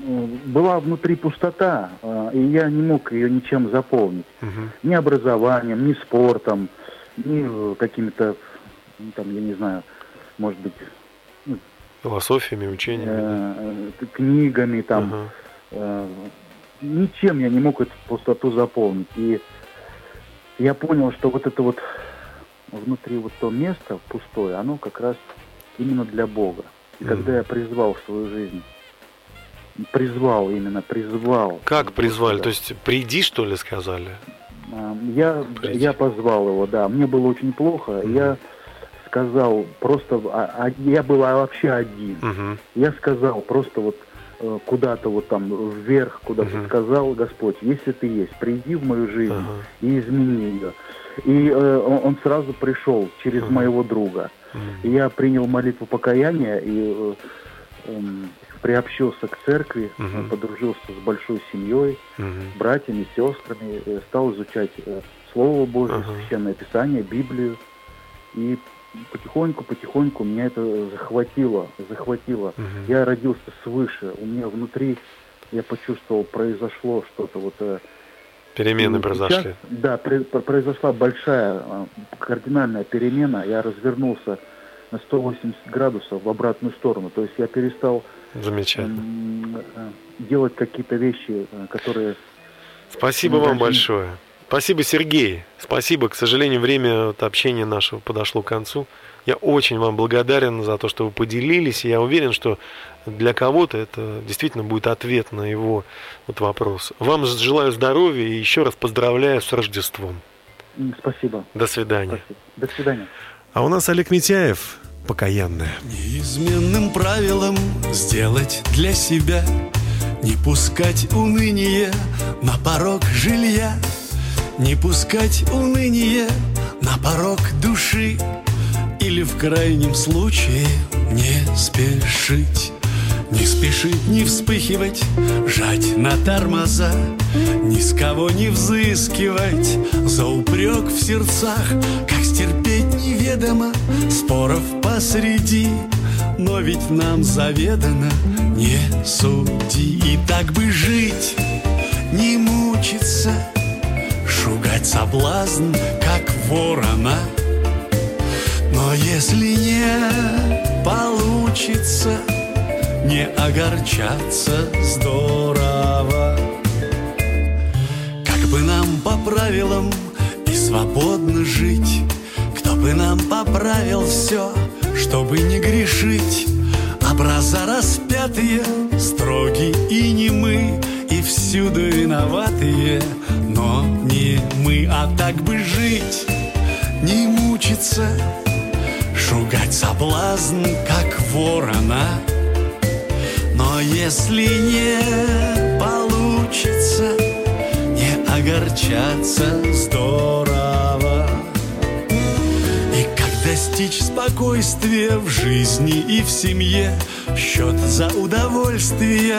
была 0.44 0.78
внутри 0.78 1.16
пустота, 1.16 1.90
э, 2.02 2.30
и 2.34 2.40
я 2.40 2.68
не 2.68 2.82
мог 2.82 3.10
ее 3.12 3.28
ничем 3.28 3.70
заполнить. 3.70 4.26
Угу. 4.40 4.68
Ни 4.84 4.94
образованием, 4.94 5.86
ни 5.86 5.94
спортом, 5.94 6.68
ни 7.16 7.74
какими-то, 7.74 8.36
ну, 8.98 9.10
там, 9.16 9.34
я 9.34 9.40
не 9.40 9.54
знаю, 9.54 9.82
может 10.38 10.60
быть, 10.60 10.74
Философиями, 12.02 12.68
учениями? 12.68 13.10
Э, 13.10 13.90
книгами 14.12 14.82
там. 14.82 15.04
Ага. 15.12 15.28
Э, 15.72 16.08
ничем 16.80 17.38
я 17.40 17.48
не 17.48 17.60
мог 17.60 17.80
эту 17.80 17.92
пустоту 18.08 18.52
заполнить. 18.52 19.08
И 19.16 19.40
я 20.58 20.74
понял, 20.74 21.12
что 21.12 21.30
вот 21.30 21.46
это 21.46 21.62
вот 21.62 21.78
внутри 22.72 23.18
вот 23.18 23.32
то 23.40 23.50
место 23.50 23.98
пустое, 24.08 24.56
оно 24.56 24.76
как 24.76 25.00
раз 25.00 25.16
именно 25.78 26.04
для 26.04 26.26
Бога. 26.26 26.64
И 27.00 27.04
mm. 27.04 27.08
когда 27.08 27.36
я 27.36 27.42
призвал 27.44 27.94
в 27.94 28.00
свою 28.04 28.28
жизнь, 28.28 28.62
призвал 29.92 30.50
именно, 30.50 30.82
призвал. 30.82 31.60
Как 31.64 31.92
призвали? 31.92 32.40
То 32.40 32.48
есть 32.48 32.74
приди, 32.84 33.22
что 33.22 33.44
ли, 33.44 33.56
сказали? 33.56 34.10
Э, 34.72 34.94
я, 35.14 35.44
я 35.62 35.92
позвал 35.92 36.48
его, 36.48 36.66
да. 36.66 36.88
Мне 36.88 37.06
было 37.06 37.28
очень 37.28 37.52
плохо. 37.52 37.92
Mm. 37.92 38.12
Я 38.14 38.36
сказал 39.08 39.66
просто, 39.80 40.20
а, 40.26 40.50
а, 40.56 40.70
я 40.78 41.02
был 41.02 41.18
вообще 41.18 41.70
один. 41.70 42.18
Угу. 42.22 42.58
Я 42.74 42.92
сказал 42.92 43.40
просто 43.40 43.80
вот 43.80 43.96
куда-то 44.66 45.10
вот 45.10 45.28
там 45.28 45.70
вверх, 45.70 46.20
куда-то 46.24 46.56
угу. 46.56 46.66
сказал 46.66 47.12
Господь, 47.14 47.56
если 47.60 47.92
ты 47.92 48.06
есть, 48.06 48.34
приди 48.38 48.74
в 48.74 48.84
мою 48.84 49.08
жизнь 49.08 49.32
ага. 49.32 49.64
и 49.80 49.98
измени 49.98 50.54
ее. 50.54 50.72
И 51.24 51.48
э, 51.48 52.00
он 52.04 52.16
сразу 52.22 52.52
пришел 52.52 53.08
через 53.22 53.42
ага. 53.42 53.52
моего 53.52 53.82
друга. 53.82 54.30
Угу. 54.54 54.90
Я 54.90 55.08
принял 55.08 55.46
молитву 55.46 55.86
покаяния 55.86 56.58
и 56.58 56.94
э, 56.96 57.14
э, 57.86 58.00
приобщился 58.62 59.26
к 59.26 59.38
церкви, 59.44 59.90
угу. 59.98 60.28
подружился 60.30 60.80
с 60.88 61.04
большой 61.04 61.42
семьей, 61.52 61.98
угу. 62.18 62.26
братьями, 62.58 63.06
сестрами, 63.16 63.82
э, 63.84 64.00
стал 64.08 64.32
изучать 64.34 64.70
э, 64.84 65.00
Слово 65.32 65.66
Божье, 65.66 65.96
ага. 65.96 66.12
Священное 66.14 66.54
Писание, 66.54 67.02
Библию. 67.02 67.56
И 68.34 68.58
потихоньку, 69.12 69.64
потихоньку 69.64 70.24
меня 70.24 70.46
это 70.46 70.90
захватило, 70.90 71.68
захватило. 71.88 72.48
Угу. 72.56 72.64
Я 72.88 73.04
родился 73.04 73.40
свыше, 73.62 74.12
у 74.18 74.26
меня 74.26 74.48
внутри, 74.48 74.96
я 75.52 75.62
почувствовал, 75.62 76.24
произошло 76.24 77.04
что-то 77.14 77.38
вот. 77.38 77.54
Э, 77.60 77.78
Перемены 78.54 78.98
произошли. 79.00 79.54
да, 79.70 79.98
произошла 79.98 80.92
большая, 80.92 81.62
э, 81.64 81.86
кардинальная 82.18 82.84
перемена. 82.84 83.44
Я 83.46 83.62
развернулся 83.62 84.38
на 84.90 84.98
180 84.98 85.54
градусов 85.66 86.22
в 86.22 86.28
обратную 86.28 86.74
сторону. 86.74 87.10
То 87.10 87.22
есть 87.22 87.34
я 87.38 87.46
перестал 87.46 88.02
Замечательно. 88.34 89.62
Э, 89.76 89.90
делать 90.18 90.54
какие-то 90.54 90.96
вещи, 90.96 91.46
которые... 91.70 92.16
Спасибо 92.90 93.36
вам 93.36 93.58
большое. 93.58 94.10
Спасибо, 94.48 94.82
Сергей. 94.82 95.44
Спасибо. 95.58 96.08
К 96.08 96.14
сожалению, 96.14 96.60
время 96.60 97.08
вот, 97.08 97.22
общения 97.22 97.66
нашего 97.66 98.00
подошло 98.00 98.40
к 98.40 98.46
концу. 98.46 98.86
Я 99.26 99.34
очень 99.34 99.78
вам 99.78 99.94
благодарен 99.94 100.64
за 100.64 100.78
то, 100.78 100.88
что 100.88 101.04
вы 101.04 101.10
поделились. 101.10 101.84
Я 101.84 102.00
уверен, 102.00 102.32
что 102.32 102.58
для 103.04 103.34
кого-то 103.34 103.76
это 103.76 104.22
действительно 104.26 104.64
будет 104.64 104.86
ответ 104.86 105.32
на 105.32 105.42
его 105.42 105.84
вот 106.26 106.40
вопрос. 106.40 106.94
Вам 106.98 107.26
желаю 107.26 107.72
здоровья 107.72 108.26
и 108.26 108.38
еще 108.38 108.62
раз 108.62 108.74
поздравляю 108.74 109.42
с 109.42 109.52
Рождеством. 109.52 110.18
Спасибо. 110.98 111.44
До 111.52 111.66
свидания. 111.66 112.22
Спасибо. 112.24 112.40
До 112.56 112.66
свидания. 112.68 113.06
А 113.52 113.62
у 113.62 113.68
нас 113.68 113.86
Олег 113.90 114.10
Митяев, 114.10 114.78
покаянная. 115.06 115.74
Неизменным 115.82 116.90
правилом 116.90 117.56
сделать 117.92 118.62
для 118.72 118.92
себя 118.92 119.44
Не 120.22 120.36
пускать 120.42 121.12
уныние 121.12 121.90
на 122.42 122.56
порог 122.64 123.02
жилья 123.04 123.76
Не 124.58 124.74
пускать 124.74 125.44
уныние 125.52 126.26
на 126.82 126.98
порог 126.98 127.38
души 127.62 128.18
Или 128.98 129.22
в 129.22 129.36
крайнем 129.36 129.94
случае 129.94 130.66
не 131.12 131.56
спешить. 131.56 132.72
Не 133.30 133.46
спешить, 133.46 134.08
не 134.08 134.24
вспыхивать, 134.24 135.00
жать 135.46 135.96
на 135.96 136.16
тормоза 136.24 136.92
Ни 137.62 137.78
с 137.78 137.94
кого 137.94 138.30
не 138.30 138.48
взыскивать. 138.48 139.78
За 140.10 140.26
упрек 140.26 140.86
в 140.86 141.00
сердцах 141.00 141.64
Как 142.08 142.24
стерпеть 142.24 142.92
неведомо 142.94 143.72
споров 144.10 144.62
посреди. 144.82 145.68
Но 146.36 146.58
ведь 146.58 146.90
нам 146.90 147.22
заведано 147.22 148.10
не 148.56 148.80
суди 149.04 150.00
И 150.04 150.18
так 150.26 150.52
бы 150.52 150.72
жить, 150.72 151.36
не 152.12 152.36
мучиться 152.38 153.32
Шугать 154.48 154.86
соблазн, 154.86 155.74
как 156.00 156.22
ворона 156.48 157.18
Но 158.72 158.94
если 158.94 159.56
не 159.56 160.82
получится 160.82 162.16
не 163.04 163.26
огорчаться 163.26 164.70
здорово. 164.82 166.38
Как 168.24 168.40
бы 168.50 168.60
нам 168.60 168.86
по 169.04 169.18
правилам 169.18 169.90
и 170.46 170.54
свободно 170.54 171.44
жить, 171.44 172.02
Кто 172.58 172.74
бы 172.74 172.94
нам 172.94 173.18
поправил 173.18 174.06
все, 174.06 174.50
чтобы 174.96 175.40
не 175.40 175.58
грешить, 175.58 176.46
Образа 177.10 177.66
распятые, 177.66 178.62
строгие 178.98 179.72
и 179.90 180.10
не 180.12 180.30
мы, 180.30 180.80
всюду 181.28 181.80
виноватые, 181.80 183.00
но 183.48 183.84
не 184.04 184.40
мы, 184.64 184.88
а 184.90 185.08
так 185.16 185.36
бы 185.36 185.58
жить, 185.58 186.26
не 187.02 187.26
мучиться, 187.26 188.08
Шугать 189.14 189.74
соблазн, 189.74 190.64
как 190.86 191.20
ворона— 191.32 192.06
но 193.58 193.80
если 193.80 194.46
не 194.46 195.80
получится, 195.80 197.16
не 197.94 198.24
огорчаться 198.28 199.72
здорово. 199.72 200.67
Достичь 203.58 204.02
спокойствия 204.02 205.18
в 205.18 205.28
жизни 205.28 205.90
и 205.90 206.22
в 206.22 206.30
семье, 206.30 206.96
счет 207.36 207.76
за 207.80 208.06
удовольствие 208.06 209.34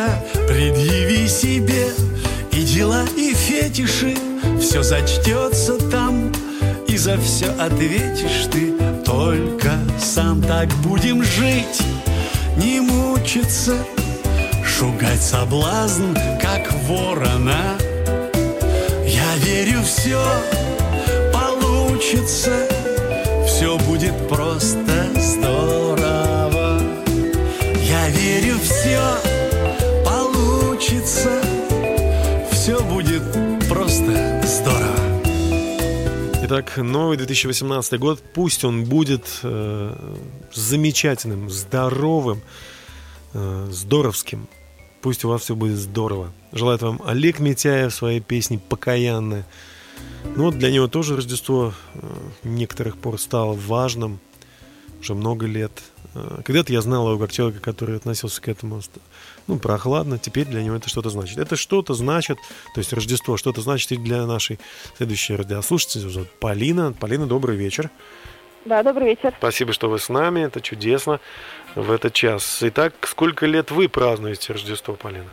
предъяви 0.45 1.25
себе. 1.29 1.87
И 2.51 2.63
дела, 2.63 3.05
и 3.15 3.33
фетиши, 3.33 4.17
все 4.59 4.83
зачтется 4.83 5.77
там, 5.89 6.33
и 6.89 6.97
за 6.97 7.17
все 7.17 7.45
ответишь 7.51 8.49
ты 8.51 8.73
только 9.05 9.77
сам. 9.97 10.41
Так 10.41 10.67
будем 10.83 11.23
жить, 11.23 11.81
не 12.57 12.81
мучиться, 12.81 13.77
Шугать 14.65 15.21
соблазн, 15.21 16.13
как 16.41 16.69
ворона 16.89 17.77
Я 19.05 19.35
верю, 19.45 19.81
все 19.83 20.21
получится 21.31 22.67
будет 23.99 24.29
просто 24.29 25.19
здорово 25.19 26.81
Я 27.83 28.09
верю, 28.11 28.55
все 28.59 29.01
получится 30.05 31.41
Все 32.51 32.81
будет 32.81 33.23
просто 33.67 34.41
здорово 34.45 34.95
Итак, 36.45 36.77
новый 36.77 37.17
2018 37.17 37.99
год, 37.99 38.23
пусть 38.33 38.63
он 38.63 38.85
будет 38.85 39.25
э, 39.43 40.15
замечательным, 40.53 41.49
здоровым, 41.49 42.41
э, 43.33 43.67
здоровским, 43.69 44.47
Пусть 45.01 45.25
у 45.25 45.29
вас 45.29 45.43
все 45.43 45.55
будет 45.55 45.77
здорово. 45.77 46.31
Желает 46.51 46.81
вам 46.81 47.01
Олег 47.05 47.39
Митяев 47.39 47.93
своей 47.93 48.19
песни 48.19 48.59
«Покаянная». 48.69 49.45
Ну 50.35 50.45
вот 50.45 50.57
для 50.57 50.71
него 50.71 50.87
тоже 50.87 51.15
Рождество 51.15 51.73
э, 51.93 51.99
некоторых 52.43 52.97
пор 52.97 53.19
стало 53.19 53.53
важным. 53.53 54.19
Уже 55.01 55.13
много 55.13 55.45
лет. 55.45 55.71
Э, 56.15 56.41
когда-то 56.43 56.73
я 56.73 56.81
знал 56.81 57.09
его 57.09 57.19
как 57.19 57.31
человека, 57.31 57.61
который 57.61 57.95
относился 57.95 58.41
к 58.41 58.47
этому 58.47 58.81
ну, 59.47 59.57
прохладно. 59.57 60.19
Теперь 60.19 60.45
для 60.45 60.61
него 60.61 60.75
это 60.75 60.89
что-то 60.89 61.09
значит. 61.09 61.39
Это 61.39 61.55
что-то 61.55 61.95
значит, 61.95 62.37
то 62.75 62.79
есть 62.79 62.93
Рождество 62.93 63.35
что-то 63.35 63.61
значит 63.61 63.91
и 63.91 63.97
для 63.97 64.25
нашей 64.25 64.59
следующей 64.97 65.35
радиослушательницы. 65.35 66.09
Зовут 66.09 66.29
Полина. 66.39 66.93
Полина, 66.93 67.25
добрый 67.25 67.57
вечер. 67.57 67.89
Да, 68.65 68.83
добрый 68.83 69.07
вечер. 69.07 69.33
Спасибо, 69.37 69.73
что 69.73 69.89
вы 69.89 69.97
с 69.97 70.09
нами. 70.09 70.41
Это 70.41 70.61
чудесно 70.61 71.19
в 71.75 71.89
этот 71.91 72.13
час. 72.13 72.59
Итак, 72.61 72.93
сколько 73.01 73.45
лет 73.47 73.71
вы 73.71 73.89
празднуете 73.89 74.53
Рождество, 74.53 74.93
Полина? 74.93 75.29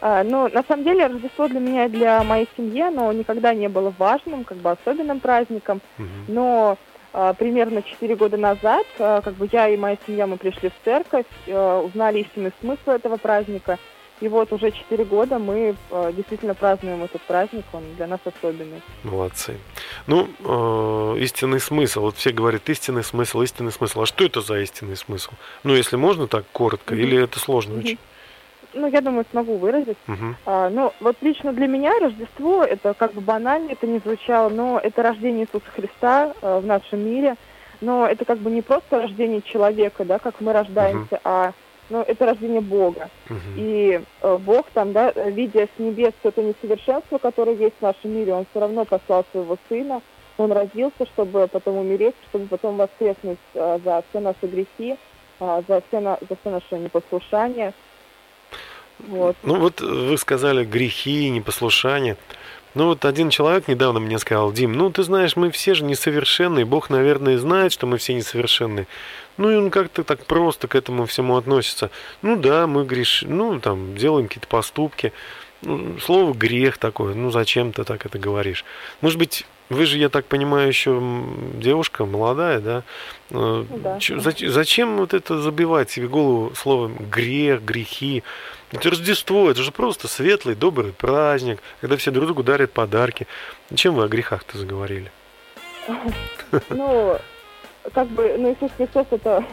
Ну, 0.00 0.48
на 0.48 0.62
самом 0.66 0.84
деле, 0.84 1.06
Рождество 1.06 1.46
для 1.48 1.60
меня 1.60 1.84
и 1.84 1.90
для 1.90 2.22
моей 2.22 2.48
семьи, 2.56 2.80
оно 2.80 3.12
никогда 3.12 3.52
не 3.52 3.68
было 3.68 3.92
важным, 3.98 4.44
как 4.44 4.56
бы 4.58 4.70
особенным 4.70 5.20
праздником. 5.20 5.82
Угу. 5.98 6.08
Но 6.28 6.78
а, 7.12 7.34
примерно 7.34 7.82
4 7.82 8.16
года 8.16 8.36
назад, 8.36 8.86
а, 8.98 9.20
как 9.20 9.34
бы 9.34 9.48
я 9.52 9.68
и 9.68 9.76
моя 9.76 9.98
семья, 10.06 10.26
мы 10.26 10.36
пришли 10.36 10.70
в 10.70 10.84
церковь, 10.84 11.26
а, 11.48 11.82
узнали 11.82 12.20
истинный 12.20 12.52
смысл 12.60 12.90
этого 12.90 13.16
праздника– 13.16 13.78
и 14.20 14.28
вот 14.28 14.52
уже 14.52 14.70
4 14.70 15.04
года 15.04 15.38
мы 15.38 15.74
э, 15.90 16.12
действительно 16.14 16.54
празднуем 16.54 17.02
этот 17.02 17.22
праздник, 17.22 17.64
он 17.72 17.82
для 17.96 18.06
нас 18.06 18.20
особенный. 18.24 18.82
Молодцы. 19.02 19.56
Ну, 20.06 20.28
э, 20.44 21.18
истинный 21.20 21.60
смысл. 21.60 22.02
Вот 22.02 22.16
все 22.16 22.30
говорят 22.30 22.68
истинный 22.68 23.02
смысл, 23.02 23.40
истинный 23.40 23.72
смысл. 23.72 24.02
А 24.02 24.06
что 24.06 24.24
это 24.24 24.42
за 24.42 24.60
истинный 24.60 24.96
смысл? 24.96 25.30
Ну, 25.64 25.74
если 25.74 25.96
можно 25.96 26.26
так 26.26 26.44
коротко, 26.52 26.94
mm-hmm. 26.94 27.00
или 27.00 27.24
это 27.24 27.38
сложно 27.38 27.74
mm-hmm. 27.74 27.84
очень? 27.84 27.98
Ну, 28.72 28.86
я 28.86 29.00
думаю, 29.00 29.24
смогу 29.30 29.56
выразить. 29.56 29.98
Uh-huh. 30.06 30.34
А, 30.46 30.70
ну, 30.70 30.92
вот 31.00 31.16
лично 31.22 31.52
для 31.52 31.66
меня 31.66 31.92
Рождество, 32.00 32.62
это 32.62 32.94
как 32.94 33.14
бы 33.14 33.20
банально, 33.20 33.72
это 33.72 33.86
не 33.86 33.98
звучало, 33.98 34.48
но 34.48 34.78
это 34.78 35.02
рождение 35.02 35.44
Иисуса 35.44 35.70
Христа 35.74 36.32
э, 36.40 36.58
в 36.60 36.66
нашем 36.66 37.00
мире. 37.00 37.36
Но 37.80 38.06
это 38.06 38.24
как 38.24 38.38
бы 38.38 38.50
не 38.50 38.62
просто 38.62 39.00
рождение 39.02 39.42
человека, 39.42 40.04
да, 40.04 40.18
как 40.18 40.40
мы 40.40 40.52
рождаемся, 40.52 41.16
uh-huh. 41.16 41.20
а 41.24 41.52
но 41.90 42.02
это 42.02 42.24
рождение 42.24 42.60
Бога. 42.60 43.10
Угу. 43.28 43.38
И 43.56 44.00
э, 44.22 44.38
Бог 44.38 44.70
там, 44.72 44.92
да, 44.92 45.10
видя 45.10 45.66
с 45.76 45.78
небес 45.78 46.12
это 46.22 46.42
несовершенство, 46.42 47.18
которое 47.18 47.56
есть 47.56 47.74
в 47.78 47.82
нашем 47.82 48.12
мире, 48.16 48.32
Он 48.32 48.46
все 48.50 48.60
равно 48.60 48.84
послал 48.84 49.26
своего 49.32 49.58
Сына, 49.68 50.00
Он 50.38 50.52
родился, 50.52 51.04
чтобы 51.06 51.48
потом 51.48 51.78
умереть, 51.78 52.14
чтобы 52.28 52.46
потом 52.46 52.76
воскреснуть 52.76 53.38
э, 53.54 53.78
за 53.84 54.04
все 54.08 54.20
наши 54.20 54.46
грехи, 54.46 54.96
э, 55.40 55.62
за, 55.68 55.82
все 55.88 56.00
на, 56.00 56.16
за 56.28 56.36
все 56.36 56.50
наше 56.50 56.78
непослушание. 56.78 57.74
Вот. 59.08 59.36
Ну 59.42 59.56
вот 59.56 59.80
вы 59.80 60.16
сказали 60.18 60.64
грехи, 60.64 61.30
непослушание. 61.30 62.16
Ну 62.74 62.86
вот 62.86 63.04
один 63.04 63.30
человек 63.30 63.66
недавно 63.66 63.98
мне 63.98 64.18
сказал, 64.18 64.52
Дим, 64.52 64.72
ну 64.74 64.90
ты 64.90 65.02
знаешь, 65.02 65.34
мы 65.34 65.50
все 65.50 65.74
же 65.74 65.84
несовершенные, 65.84 66.64
Бог, 66.64 66.88
наверное, 66.88 67.36
знает, 67.36 67.72
что 67.72 67.86
мы 67.86 67.98
все 67.98 68.14
несовершенные. 68.14 68.86
Ну 69.38 69.50
и 69.50 69.56
он 69.56 69.70
как-то 69.70 70.04
так 70.04 70.24
просто 70.24 70.68
к 70.68 70.76
этому 70.76 71.06
всему 71.06 71.36
относится. 71.36 71.90
Ну 72.22 72.36
да, 72.36 72.66
мы 72.66 72.84
грешим, 72.84 73.36
ну 73.36 73.58
там 73.58 73.96
делаем 73.96 74.28
какие-то 74.28 74.46
поступки. 74.46 75.12
Ну, 75.62 75.98
слово 75.98 76.32
грех 76.32 76.78
такое, 76.78 77.14
ну 77.14 77.30
зачем 77.30 77.72
ты 77.72 77.84
так 77.84 78.06
это 78.06 78.18
говоришь? 78.18 78.64
Может 79.02 79.18
быть, 79.18 79.44
вы 79.68 79.86
же, 79.86 79.98
я 79.98 80.08
так 80.08 80.24
понимаю, 80.24 80.68
еще 80.68 81.00
девушка 81.54 82.04
молодая, 82.04 82.60
да? 82.60 82.82
Э, 83.30 83.64
да. 83.68 83.94
Зачем, 83.94 84.20
зачем 84.20 84.96
вот 84.96 85.12
это 85.14 85.40
забивать 85.40 85.90
себе 85.90 86.08
голову 86.08 86.52
словом 86.54 86.96
грех, 87.10 87.62
грехи? 87.62 88.24
Это 88.72 88.90
Рождество, 88.90 89.50
это 89.50 89.62
же 89.62 89.72
просто 89.72 90.06
светлый, 90.06 90.54
добрый 90.54 90.92
праздник, 90.92 91.60
когда 91.80 91.96
все 91.96 92.10
друг 92.10 92.26
другу 92.26 92.42
дарят 92.42 92.72
подарки. 92.72 93.26
Чем 93.74 93.94
вы 93.94 94.04
о 94.04 94.08
грехах-то 94.08 94.58
заговорили? 94.58 95.10
Ну, 96.68 97.16
как 97.94 98.08
бы, 98.08 98.36
ну, 98.36 98.52
Иисус 98.52 98.72
Христос 98.76 99.06
это 99.12 99.44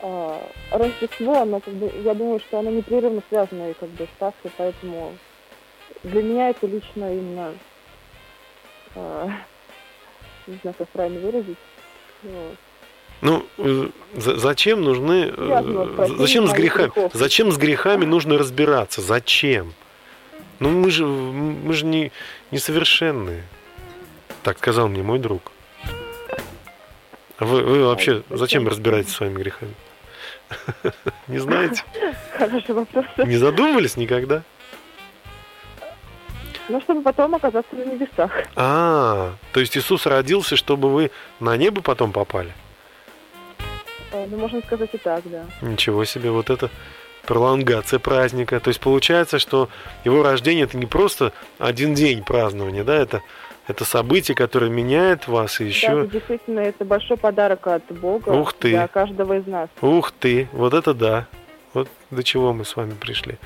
э, 0.00 0.38
Рождество, 0.72 1.44
но 1.44 1.60
как 1.60 1.74
бы, 1.74 1.92
я 2.02 2.14
думаю, 2.14 2.40
что 2.40 2.58
оно 2.58 2.70
непрерывно 2.70 3.22
связано 3.28 3.70
и 3.70 3.74
как 3.74 3.88
бы 3.90 4.04
с 4.04 4.18
Пасхой, 4.18 4.50
поэтому 4.56 5.16
для 6.02 6.22
меня 6.22 6.50
это 6.50 6.66
лично 6.66 7.14
именно 7.14 7.54
э, 8.96 9.28
не 10.46 10.58
знаю, 10.62 10.74
как 10.76 10.88
правильно 10.88 11.20
выразить. 11.20 11.58
Ну, 13.22 13.46
э, 13.58 13.88
за- 14.14 14.36
зачем 14.36 14.82
нужны... 14.82 15.32
э, 15.34 15.34
прощением 15.96 16.18
Зачем 16.18 16.48
с 16.48 16.52
грехами? 16.52 16.82
грехов. 16.86 17.12
Зачем 17.14 17.52
с 17.52 17.56
грехами 17.56 18.04
нужно 18.04 18.36
разбираться? 18.36 19.00
Зачем? 19.00 19.72
Ну, 20.58 20.70
мы 20.70 20.90
же, 20.90 21.06
мы 21.06 21.72
же 21.72 21.86
не, 21.86 22.10
несовершенные. 22.50 23.44
Так 24.42 24.58
сказал 24.58 24.88
мне 24.88 25.02
мой 25.04 25.20
друг. 25.20 25.52
А 27.38 27.44
Вы, 27.44 27.62
вы 27.62 27.84
вообще 27.86 28.22
зачем 28.28 28.66
разбираетесь 28.68 29.12
с 29.12 29.16
своими 29.16 29.38
грехами? 29.40 29.74
Не 31.28 31.38
знаете? 31.38 31.82
Хороший 32.36 32.74
вопрос. 32.74 33.04
Не 33.18 33.36
задумывались 33.36 33.96
никогда? 33.96 34.42
Ну, 36.68 36.80
чтобы 36.80 37.02
потом 37.02 37.34
оказаться 37.34 37.74
на 37.74 37.84
небесах. 37.84 38.30
А, 38.56 39.34
то 39.52 39.60
есть 39.60 39.76
Иисус 39.76 40.06
родился, 40.06 40.56
чтобы 40.56 40.90
вы 40.90 41.10
на 41.40 41.56
небо 41.56 41.82
потом 41.82 42.12
попали? 42.12 42.52
Э, 44.12 44.26
Ну, 44.30 44.36
можно 44.38 44.60
сказать 44.62 44.90
и 44.92 44.98
так, 44.98 45.22
да. 45.24 45.44
Ничего 45.60 46.04
себе, 46.04 46.30
вот 46.30 46.50
это 46.50 46.70
пролонгация 47.26 47.98
праздника. 47.98 48.60
То 48.60 48.68
есть 48.68 48.80
получается, 48.80 49.38
что 49.38 49.68
его 50.04 50.22
рождение 50.22 50.64
это 50.64 50.76
не 50.76 50.86
просто 50.86 51.32
один 51.58 51.94
день 51.94 52.22
празднования, 52.24 52.84
да, 52.84 52.96
это, 52.96 53.22
это 53.68 53.84
событие, 53.84 54.34
которое 54.34 54.70
меняет 54.70 55.28
вас 55.28 55.60
и 55.60 55.64
Да, 55.64 55.68
еще... 55.70 55.86
это 55.86 56.06
действительно, 56.08 56.60
это 56.60 56.84
большой 56.84 57.16
подарок 57.16 57.66
от 57.66 57.84
Бога 57.92 58.30
Ух 58.30 58.52
ты. 58.54 58.70
для 58.70 58.88
каждого 58.88 59.38
из 59.38 59.46
нас. 59.46 59.68
Ух 59.80 60.10
ты, 60.12 60.48
вот 60.52 60.74
это 60.74 60.94
да. 60.94 61.26
Вот 61.74 61.88
до 62.16 62.22
чего 62.22 62.52
мы 62.52 62.64
с 62.64 62.76
вами 62.76 62.92
пришли. 62.92 63.38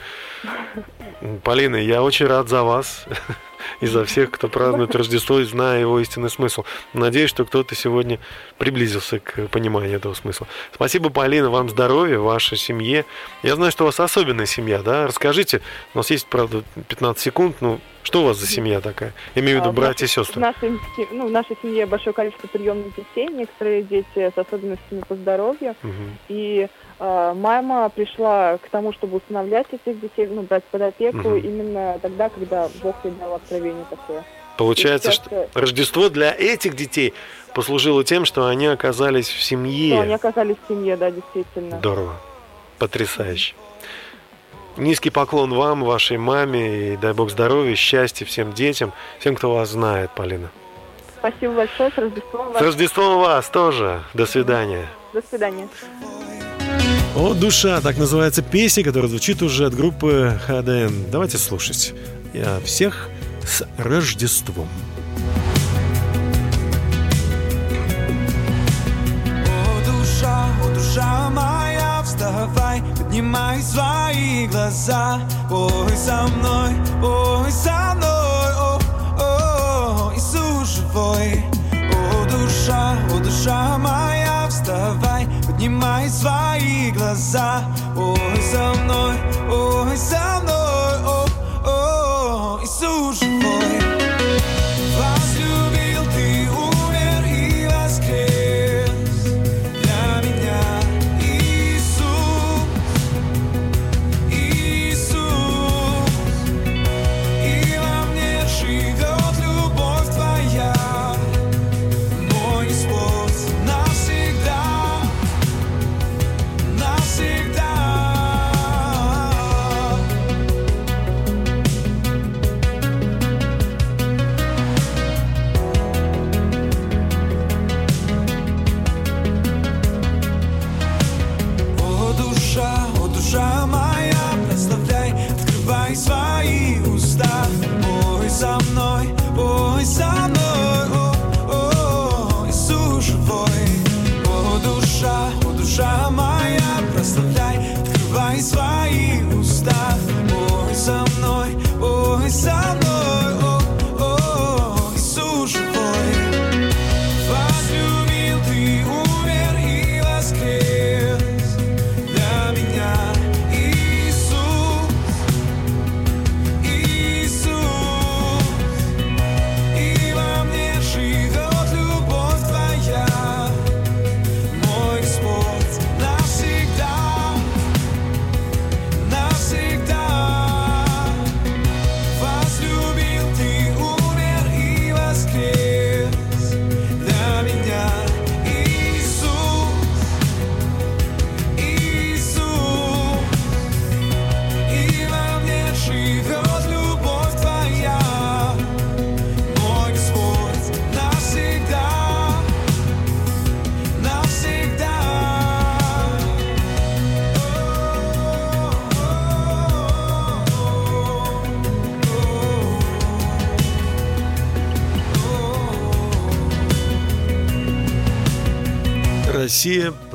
Полина, 1.43 1.77
я 1.77 2.03
очень 2.03 2.27
рад 2.27 2.49
за 2.49 2.63
вас 2.63 3.07
и 3.81 3.87
за 3.87 4.05
всех, 4.05 4.31
кто 4.33 4.49
празднует 4.49 4.95
Рождество 4.95 5.39
и 5.39 5.45
зная 5.45 5.81
его 5.81 5.99
истинный 6.01 6.31
смысл. 6.31 6.65
Надеюсь, 6.93 7.31
что 7.31 7.45
кто-то 7.45 7.75
сегодня 7.75 8.19
приблизился 8.59 9.21
к 9.21 9.49
пониманию 9.49 9.97
этого 9.97 10.15
смысла. 10.15 10.47
Спасибо, 10.75 11.11
Полина, 11.11 11.49
вам 11.49 11.71
здоровья, 11.71 12.19
вашей 12.19 12.59
семье. 12.59 13.05
Я 13.43 13.55
знаю, 13.55 13.71
что 13.71 13.85
у 13.85 13.87
вас 13.87 14.01
особенная 14.01 14.47
семья, 14.47 14.83
да? 14.83 15.07
Расскажите, 15.07 15.63
у 15.95 15.99
нас 15.99 16.11
есть, 16.11 16.27
правда, 16.27 16.63
15 16.89 17.23
секунд, 17.23 17.57
ну, 17.61 17.81
что 18.07 18.23
у 18.23 18.27
вас 18.27 18.37
за 18.37 18.47
семья 18.47 18.81
такая? 18.81 19.13
Я 19.35 19.43
имею 19.43 19.59
в 19.59 19.61
виду 19.63 19.71
А, 19.71 19.73
братья 19.73 20.07
и 20.07 20.09
сестры. 20.09 20.35
В 20.35 20.41
нашей, 20.41 20.79
ну, 21.11 21.27
в 21.27 21.31
нашей 21.33 21.57
семье 21.61 21.87
большое 21.87 22.15
количество 22.15 22.47
приемных 22.47 22.95
детей, 22.95 23.27
некоторые 23.29 23.83
дети 23.83 24.07
с 24.33 24.39
особенностями 24.39 25.01
по 25.09 25.17
здоровью. 25.17 25.75
Мгм. 25.83 26.19
И 26.29 26.69
э, 27.01 27.35
мама 27.35 27.89
пришла 27.89 28.56
к 28.59 28.69
тому, 28.71 28.93
чтобы 28.93 29.19
усыновлять 29.19 29.67
этих 29.73 30.01
детей, 30.01 30.27
ну, 30.27 30.43
брать 30.43 30.65
под 30.65 30.83
опеку 30.83 31.19
Мгм. 31.29 31.37
именно 31.39 31.99
тогда, 32.03 32.29
когда 32.29 32.69
Бог 32.83 32.95
ей 33.05 33.13
дал 33.21 33.35
откровение 33.35 33.85
такое. 33.91 34.25
Получается, 34.57 35.13
что 35.13 35.25
сейчас, 35.29 35.49
э, 35.55 35.59
Рождество 35.61 36.09
для 36.09 36.33
этих 36.33 36.75
детей 36.77 37.13
послужило 37.55 38.05
тем, 38.05 38.25
что 38.25 38.47
они 38.47 38.67
оказались 38.67 39.29
в 39.29 39.43
семье. 39.43 39.95
что 39.95 40.03
они 40.03 40.15
оказались 40.15 40.57
в 40.65 40.69
семье, 40.69 40.97
да, 40.97 41.11
действительно. 41.11 41.79
Здорово. 41.79 42.15
Потрясающе. 42.79 43.55
Низкий 44.77 45.11
поклон 45.11 45.55
вам, 45.55 45.85
вашей 45.85 46.19
маме, 46.19 46.93
и 46.93 46.97
дай 46.97 47.13
бог 47.15 47.31
здоровья, 47.31 47.75
счастья 47.75 48.25
всем 48.27 48.53
детям, 48.53 48.93
всем, 49.19 49.35
кто 49.35 49.55
вас 49.55 49.71
знает, 49.71 50.11
Полина. 50.15 50.51
Спасибо 51.19 51.55
большое, 51.55 51.91
с 51.91 51.97
Рождеством 51.99 52.51
С 52.51 52.53
вас. 52.55 52.63
Рождеством 52.63 53.19
вас 53.21 53.49
тоже. 53.49 54.03
До 54.15 54.27
свидания. 54.27 54.87
До 55.15 55.23
свидания. 55.23 55.69
«О, 57.17 57.33
душа»— 57.33 57.81
так 57.83 57.97
называется 57.97 58.43
песня, 58.43 58.85
которая 58.85 59.09
звучит 59.09 59.41
уже 59.41 59.65
от 59.65 59.75
группы 59.75 60.39
ХДН. 60.47 61.11
Давайте 61.11 61.39
слушать. 61.39 61.95
Я 62.35 62.61
всех 62.63 63.09
с 63.43 63.67
Рождеством. 63.79 64.69
О, 69.47 69.85
душа, 69.87 70.47
о, 70.63 70.75
душа 70.75 71.31
моя, 71.31 72.03
вставай, 72.05 72.83
поднимай 72.99 73.63
свои 73.63 74.47
глаза. 74.49 75.19
Ой, 75.51 75.97
со 75.97 76.27
мной, 76.29 76.75
ой, 77.03 77.51
со 77.51 77.95
мной, 77.95 78.53
о, 78.59 78.79
о, 79.19 80.13
Иисус 80.15 80.77
живой. 80.77 81.43
О, 81.73 82.25
душа, 82.31 82.99
о, 83.11 83.19
душа 83.21 83.79
моя, 83.79 84.47
вставай, 84.51 85.27
поднимай 85.57 86.09
свои 86.11 86.91
глаза. 86.91 87.65
Ой, 87.97 88.43
со 88.43 88.75
мной, 88.83 89.15
ой, 89.51 89.97
со 89.97 90.41
мной, 90.43 90.66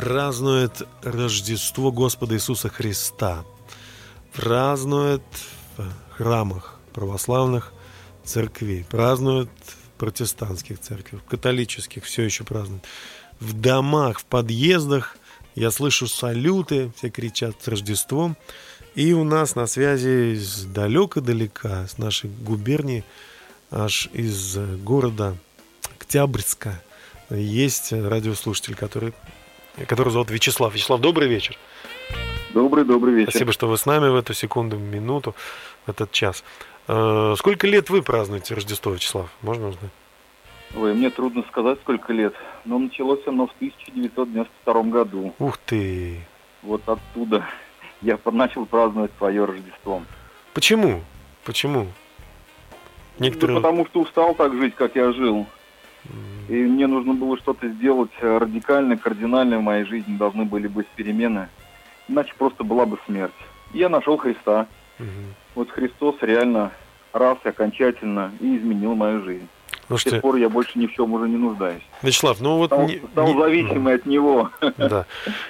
празднует 0.01 0.81
Рождество 1.03 1.91
Господа 1.91 2.33
Иисуса 2.33 2.69
Христа. 2.69 3.45
Празднует 4.33 5.21
в 5.77 5.91
храмах 6.15 6.79
православных 6.91 7.71
церквей. 8.25 8.83
Празднует 8.83 9.49
в 9.63 9.99
протестантских 9.99 10.79
церквях, 10.79 11.21
в 11.21 11.25
католических 11.25 12.03
все 12.03 12.23
еще 12.23 12.43
празднуют. 12.43 12.83
В 13.39 13.53
домах, 13.53 14.21
в 14.21 14.25
подъездах 14.25 15.17
я 15.53 15.69
слышу 15.69 16.07
салюты, 16.07 16.91
все 16.97 17.11
кричат 17.11 17.57
с 17.61 17.67
Рождеством. 17.67 18.35
И 18.95 19.13
у 19.13 19.23
нас 19.23 19.53
на 19.53 19.67
связи 19.67 20.33
из 20.33 20.65
далека-далека, 20.65 21.87
с 21.87 21.99
нашей 21.99 22.31
губернии, 22.31 23.03
аж 23.69 24.09
из 24.13 24.57
города 24.83 25.37
Октябрьска 25.95 26.81
есть 27.29 27.93
радиослушатель, 27.93 28.73
который, 28.73 29.13
который 29.87 30.11
зовут 30.11 30.31
Вячеслав. 30.31 30.73
Вячеслав, 30.73 30.99
добрый 31.01 31.27
вечер. 31.27 31.57
Добрый, 32.53 32.83
добрый 32.83 33.13
вечер. 33.13 33.31
Спасибо, 33.31 33.51
что 33.51 33.67
вы 33.67 33.77
с 33.77 33.85
нами 33.85 34.09
в 34.09 34.15
эту 34.15 34.33
секунду, 34.33 34.77
минуту, 34.77 35.35
в 35.85 35.89
этот 35.89 36.11
час. 36.11 36.43
Э, 36.87 37.35
сколько 37.37 37.67
лет 37.67 37.89
вы 37.89 38.01
празднуете 38.01 38.53
Рождество, 38.53 38.91
Вячеслав? 38.91 39.29
Можно 39.41 39.69
узнать? 39.69 39.91
Ой, 40.75 40.93
мне 40.93 41.09
трудно 41.09 41.43
сказать, 41.49 41.79
сколько 41.81 42.13
лет. 42.13 42.33
Но 42.65 42.79
началось 42.79 43.25
оно 43.25 43.47
в 43.47 43.51
1992 43.57 44.83
году. 44.83 45.33
Ух 45.39 45.57
ты! 45.57 46.19
Вот 46.61 46.81
оттуда 46.87 47.45
я 48.01 48.19
начал 48.25 48.65
праздновать 48.65 49.11
свое 49.17 49.45
Рождество. 49.45 50.01
Почему? 50.53 51.01
Почему? 51.45 51.87
Некоторые... 53.19 53.55
Ну, 53.55 53.61
потому 53.61 53.85
что 53.87 54.01
устал 54.01 54.35
так 54.35 54.53
жить, 54.55 54.75
как 54.75 54.95
я 54.95 55.11
жил. 55.11 55.45
И 56.49 56.53
мне 56.53 56.87
нужно 56.87 57.13
было 57.13 57.37
что-то 57.37 57.67
сделать 57.69 58.11
радикально, 58.21 58.97
кардинально 58.97 59.59
в 59.59 59.61
моей 59.61 59.85
жизни. 59.85 60.17
Должны 60.17 60.45
были 60.45 60.67
быть 60.67 60.87
перемены. 60.87 61.47
Иначе 62.07 62.33
просто 62.37 62.63
была 62.63 62.85
бы 62.85 62.97
смерть. 63.05 63.31
И 63.73 63.77
я 63.77 63.89
нашел 63.89 64.17
Христа. 64.17 64.67
Угу. 64.99 65.07
Вот 65.55 65.71
Христос 65.71 66.15
реально 66.21 66.71
раз 67.13 67.37
и 67.43 67.49
окончательно 67.49 68.31
и 68.39 68.57
изменил 68.57 68.95
мою 68.95 69.23
жизнь. 69.23 69.47
Слушайте, 69.87 70.09
С 70.09 70.13
тех 70.13 70.21
пор 70.21 70.35
я 70.37 70.49
больше 70.49 70.79
ни 70.79 70.87
в 70.87 70.93
чем 70.93 71.13
уже 71.13 71.27
не 71.27 71.35
нуждаюсь. 71.35 71.83
Вячеслав, 72.01 72.39
ну 72.39 72.57
вот... 72.57 72.67
Стал, 72.67 72.87
не, 72.87 73.01
стал 73.11 73.27
не, 73.27 73.39
зависимый 73.39 73.95
от 73.95 74.05
него. 74.05 74.49
Да. 74.77 75.05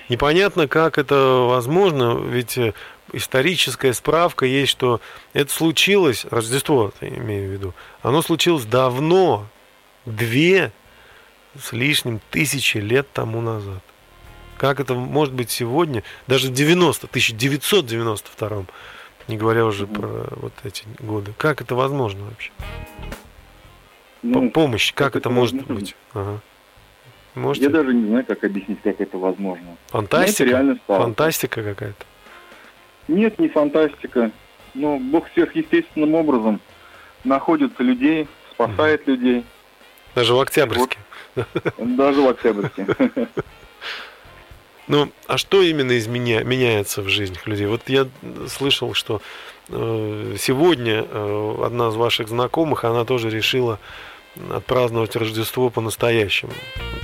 Непонятно, 0.10 0.68
как 0.68 0.98
это 0.98 1.46
возможно, 1.48 2.18
ведь 2.20 2.58
э, 2.58 2.74
историческая 3.14 3.94
справка 3.94 4.46
есть, 4.46 4.72
что 4.72 5.00
это 5.34 5.52
случилось, 5.52 6.26
Рождество, 6.30 6.92
я 7.02 7.10
имею 7.10 7.50
в 7.50 7.54
виду, 7.54 7.74
оно 8.02 8.22
случилось 8.22 8.66
давно, 8.66 9.46
две 10.06 10.72
с 11.60 11.74
лишним 11.74 12.20
тысячи 12.30 12.78
лет 12.78 13.08
тому 13.12 13.42
назад. 13.42 13.82
Как 14.58 14.80
это 14.80 14.94
может 14.94 15.34
быть 15.34 15.50
сегодня, 15.50 16.04
даже 16.28 16.48
в 16.50 16.54
90, 16.54 17.08
1992 17.08 18.66
не 19.28 19.38
говоря 19.38 19.66
уже 19.66 19.86
mm-hmm. 19.86 20.00
про 20.00 20.36
вот 20.42 20.54
эти 20.64 20.84
годы. 21.00 21.34
Как 21.38 21.62
это 21.62 21.76
возможно 21.76 22.26
вообще? 22.26 22.52
Ну, 24.24 24.52
Помощь, 24.52 24.94
как, 24.94 25.12
это, 25.16 25.20
это 25.20 25.30
может 25.30 25.56
возможно? 25.56 25.76
быть? 25.76 25.96
Ага. 26.14 26.40
Можете? 27.34 27.66
Я 27.66 27.72
даже 27.72 27.94
не 27.94 28.08
знаю, 28.08 28.26
как 28.26 28.44
объяснить, 28.44 28.80
как 28.84 29.00
это 29.00 29.18
возможно. 29.18 29.78
Фантастика? 29.88 30.50
реально 30.50 30.76
стало. 30.84 31.04
Фантастика 31.04 31.64
какая-то? 31.64 32.06
Нет, 33.08 33.40
не 33.40 33.50
фантастика. 33.50 34.32
Но 34.74 35.00
Бог 35.00 35.28
сверхъестественным 35.34 36.14
образом 36.14 36.62
находит 37.24 37.80
людей, 37.80 38.28
спасает 38.52 39.02
угу. 39.04 39.12
людей. 39.12 39.46
Даже 40.16 40.34
в 40.34 40.40
Октябрьске? 40.40 40.98
Вот. 41.36 41.48
Даже 41.78 42.22
в 42.22 42.28
Октябрьске. 42.28 42.86
Ну, 44.88 45.10
а 45.28 45.38
что 45.38 45.62
именно 45.62 45.98
изменя... 45.98 46.44
меняется 46.44 47.02
в 47.02 47.08
жизнях 47.08 47.48
людей? 47.48 47.66
Вот 47.68 47.82
я 47.88 48.10
слышал, 48.50 48.94
что 48.94 49.22
э, 49.70 50.36
сегодня 50.38 51.06
э, 51.10 51.56
одна 51.64 51.90
из 51.90 51.96
ваших 51.96 52.28
знакомых, 52.28 52.84
она 52.84 53.06
тоже 53.06 53.30
решила 53.30 53.80
отпраздновать 54.50 55.16
Рождество 55.16 55.70
по-настоящему. 55.70 56.54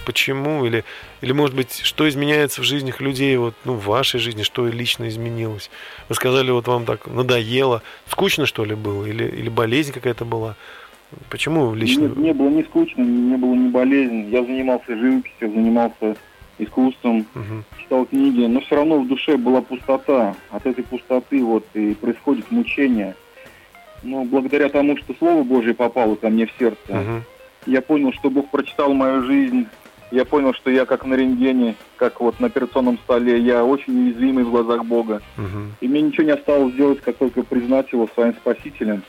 Почему? 0.05 0.65
Или, 0.65 0.83
или, 1.21 1.31
может 1.31 1.55
быть, 1.55 1.81
что 1.83 2.07
изменяется 2.07 2.61
в 2.61 2.63
жизнях 2.65 3.01
людей, 3.01 3.35
вот, 3.37 3.53
ну, 3.65 3.73
в 3.73 3.85
вашей 3.85 4.19
жизни, 4.19 4.43
что 4.43 4.65
лично 4.67 5.07
изменилось? 5.07 5.69
Вы 6.09 6.15
сказали, 6.15 6.51
вот 6.51 6.67
вам 6.67 6.85
так 6.85 7.05
надоело, 7.07 7.83
скучно, 8.09 8.45
что 8.45 8.65
ли, 8.65 8.75
было? 8.75 9.05
Или, 9.05 9.25
или 9.25 9.49
болезнь 9.49 9.91
какая-то 9.91 10.25
была? 10.25 10.55
Почему 11.29 11.73
лично? 11.73 12.01
Нет, 12.03 12.17
не 12.17 12.33
было 12.33 12.49
не 12.49 12.63
скучно, 12.63 13.01
не 13.01 13.37
было 13.37 13.53
не 13.53 13.69
болезнь. 13.69 14.29
Я 14.29 14.43
занимался 14.43 14.95
живописью, 14.95 15.51
занимался 15.51 16.15
искусством, 16.59 17.25
угу. 17.33 17.63
читал 17.81 18.05
книги, 18.05 18.45
но 18.45 18.59
все 18.61 18.75
равно 18.75 18.99
в 18.99 19.07
душе 19.07 19.37
была 19.37 19.61
пустота. 19.61 20.35
От 20.49 20.65
этой 20.65 20.83
пустоты 20.83 21.43
вот 21.43 21.65
и 21.73 21.93
происходит 21.93 22.51
мучение. 22.51 23.15
Но 24.03 24.23
благодаря 24.23 24.69
тому, 24.69 24.97
что 24.97 25.13
Слово 25.17 25.43
Божье 25.43 25.73
попало 25.73 26.15
ко 26.15 26.29
мне 26.29 26.45
в 26.45 26.51
сердце, 26.59 26.77
угу. 26.89 27.23
я 27.65 27.81
понял, 27.81 28.11
что 28.13 28.29
Бог 28.29 28.49
прочитал 28.49 28.93
мою 28.93 29.23
жизнь. 29.23 29.67
Я 30.09 30.23
понял, 30.23 30.53
что 30.53 30.71
я 30.71 30.85
как 30.85 31.05
на 31.05 31.15
рентгене, 31.15 31.75
как 31.97 32.21
вот 32.21 32.39
на 32.39 32.47
операционном 32.47 32.97
столе, 32.99 33.39
я 33.39 33.65
очень 33.65 34.05
уязвимый 34.05 34.45
в 34.45 34.51
глазах 34.51 34.85
Бога. 34.85 35.21
Угу. 35.37 35.59
И 35.81 35.87
мне 35.87 36.01
ничего 36.01 36.23
не 36.23 36.31
осталось 36.31 36.73
сделать, 36.73 37.01
как 37.01 37.17
только 37.17 37.43
признать 37.43 37.91
Его 37.91 38.07
своим 38.13 38.33
Спасителем. 38.33 39.03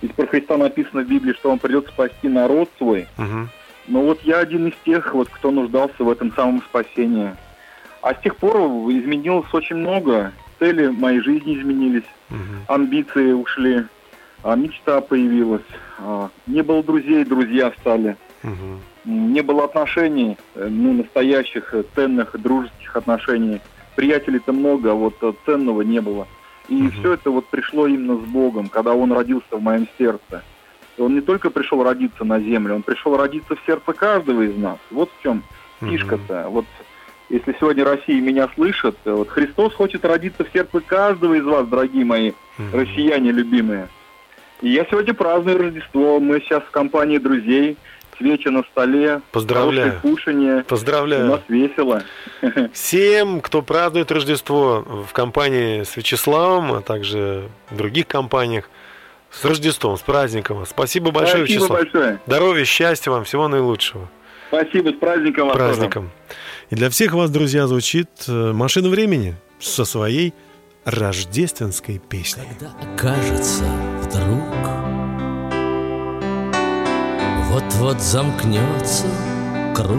Ведь 0.00 0.14
про 0.14 0.26
Христа 0.26 0.56
написано 0.56 1.02
в 1.02 1.08
Библии, 1.08 1.32
что 1.32 1.50
Он 1.50 1.58
придет 1.58 1.88
спасти 1.88 2.28
народ 2.28 2.70
свой. 2.78 3.06
Угу. 3.18 3.48
Но 3.88 4.02
вот 4.02 4.20
я 4.22 4.38
один 4.38 4.68
из 4.68 4.74
тех, 4.84 5.14
вот, 5.14 5.28
кто 5.28 5.50
нуждался 5.50 6.04
в 6.04 6.10
этом 6.10 6.32
самом 6.34 6.62
спасении. 6.62 7.34
А 8.02 8.14
с 8.14 8.20
тех 8.20 8.36
пор 8.36 8.56
изменилось 8.90 9.52
очень 9.52 9.76
много. 9.76 10.32
Цели 10.58 10.88
моей 10.88 11.20
жизни 11.20 11.58
изменились, 11.58 12.04
угу. 12.30 12.38
амбиции 12.66 13.32
ушли, 13.32 13.84
а 14.42 14.54
мечта 14.56 15.00
появилась. 15.00 15.62
А, 15.98 16.30
не 16.46 16.62
было 16.62 16.82
друзей, 16.82 17.24
друзья 17.24 17.72
стали. 17.80 18.16
Угу. 18.42 18.80
Не 19.04 19.42
было 19.42 19.64
отношений, 19.64 20.36
э, 20.54 20.68
ну, 20.68 20.92
настоящих, 20.92 21.72
э, 21.74 21.82
ценных, 21.94 22.38
дружеских 22.40 22.94
отношений. 22.94 23.60
Приятелей-то 23.96 24.52
много, 24.52 24.92
а 24.92 24.94
вот 24.94 25.14
э, 25.22 25.32
ценного 25.46 25.82
не 25.82 26.00
было. 26.00 26.26
И 26.68 26.82
угу. 26.82 26.90
все 26.90 27.14
это 27.14 27.30
вот 27.30 27.46
пришло 27.46 27.86
именно 27.86 28.16
с 28.16 28.28
Богом, 28.28 28.68
когда 28.68 28.92
Он 28.92 29.12
родился 29.12 29.56
в 29.56 29.62
моем 29.62 29.88
сердце. 29.96 30.42
Он 30.98 31.14
не 31.14 31.20
только 31.20 31.50
пришел 31.50 31.82
родиться 31.82 32.24
на 32.24 32.40
землю, 32.40 32.74
он 32.74 32.82
пришел 32.82 33.16
родиться 33.16 33.54
в 33.54 33.60
сердце 33.64 33.92
каждого 33.92 34.42
из 34.42 34.56
нас. 34.56 34.78
Вот 34.90 35.10
в 35.16 35.22
чем 35.22 35.44
фишка-то. 35.80 36.48
Вот 36.48 36.64
если 37.28 37.54
сегодня 37.60 37.84
Россия 37.84 38.20
меня 38.20 38.48
слышит, 38.54 38.96
вот 39.04 39.28
Христос 39.28 39.74
хочет 39.74 40.04
родиться 40.04 40.44
в 40.44 40.52
сердце 40.52 40.80
каждого 40.80 41.34
из 41.34 41.44
вас, 41.44 41.68
дорогие 41.68 42.04
мои 42.04 42.32
россияне 42.72 43.30
любимые. 43.30 43.88
И 44.60 44.70
я 44.70 44.84
сегодня 44.86 45.14
праздную 45.14 45.58
Рождество. 45.58 46.18
Мы 46.18 46.40
сейчас 46.40 46.64
в 46.64 46.70
компании 46.70 47.18
друзей, 47.18 47.76
свечи 48.18 48.48
на 48.48 48.62
столе, 48.64 49.20
Поздравляю. 49.32 50.00
кушание. 50.02 50.64
Поздравляю. 50.64 51.26
У 51.26 51.28
нас 51.28 51.40
весело. 51.48 52.02
Всем, 52.72 53.40
кто 53.40 53.62
празднует 53.62 54.10
Рождество 54.10 54.84
в 55.08 55.12
компании 55.12 55.82
с 55.82 55.96
Вячеславом, 55.96 56.72
а 56.72 56.80
также 56.82 57.48
в 57.70 57.76
других 57.76 58.06
компаниях, 58.06 58.68
с 59.30 59.44
Рождеством, 59.44 59.96
с 59.96 60.00
праздником. 60.00 60.64
Спасибо 60.66 61.10
большое, 61.10 61.44
Спасибо 61.44 61.60
Вячеслав. 61.64 61.80
большое. 61.82 62.20
Здоровья, 62.26 62.64
счастья 62.64 63.10
вам, 63.10 63.24
всего 63.24 63.48
наилучшего. 63.48 64.08
Спасибо, 64.48 64.90
с 64.90 64.94
праздником 64.94 65.48
вас. 65.48 65.56
Праздником. 65.56 66.10
И 66.70 66.74
для 66.74 66.90
всех 66.90 67.12
вас, 67.12 67.30
друзья, 67.30 67.66
звучит 67.66 68.08
э, 68.26 68.52
«Машина 68.52 68.88
времени» 68.88 69.34
со 69.60 69.84
своей 69.84 70.32
рождественской 70.84 71.98
песней. 71.98 72.44
Когда 72.58 72.72
окажется 72.94 73.64
вдруг 74.02 74.87
Вот-вот 77.50 78.00
замкнется 78.00 79.06
круг. 79.74 79.98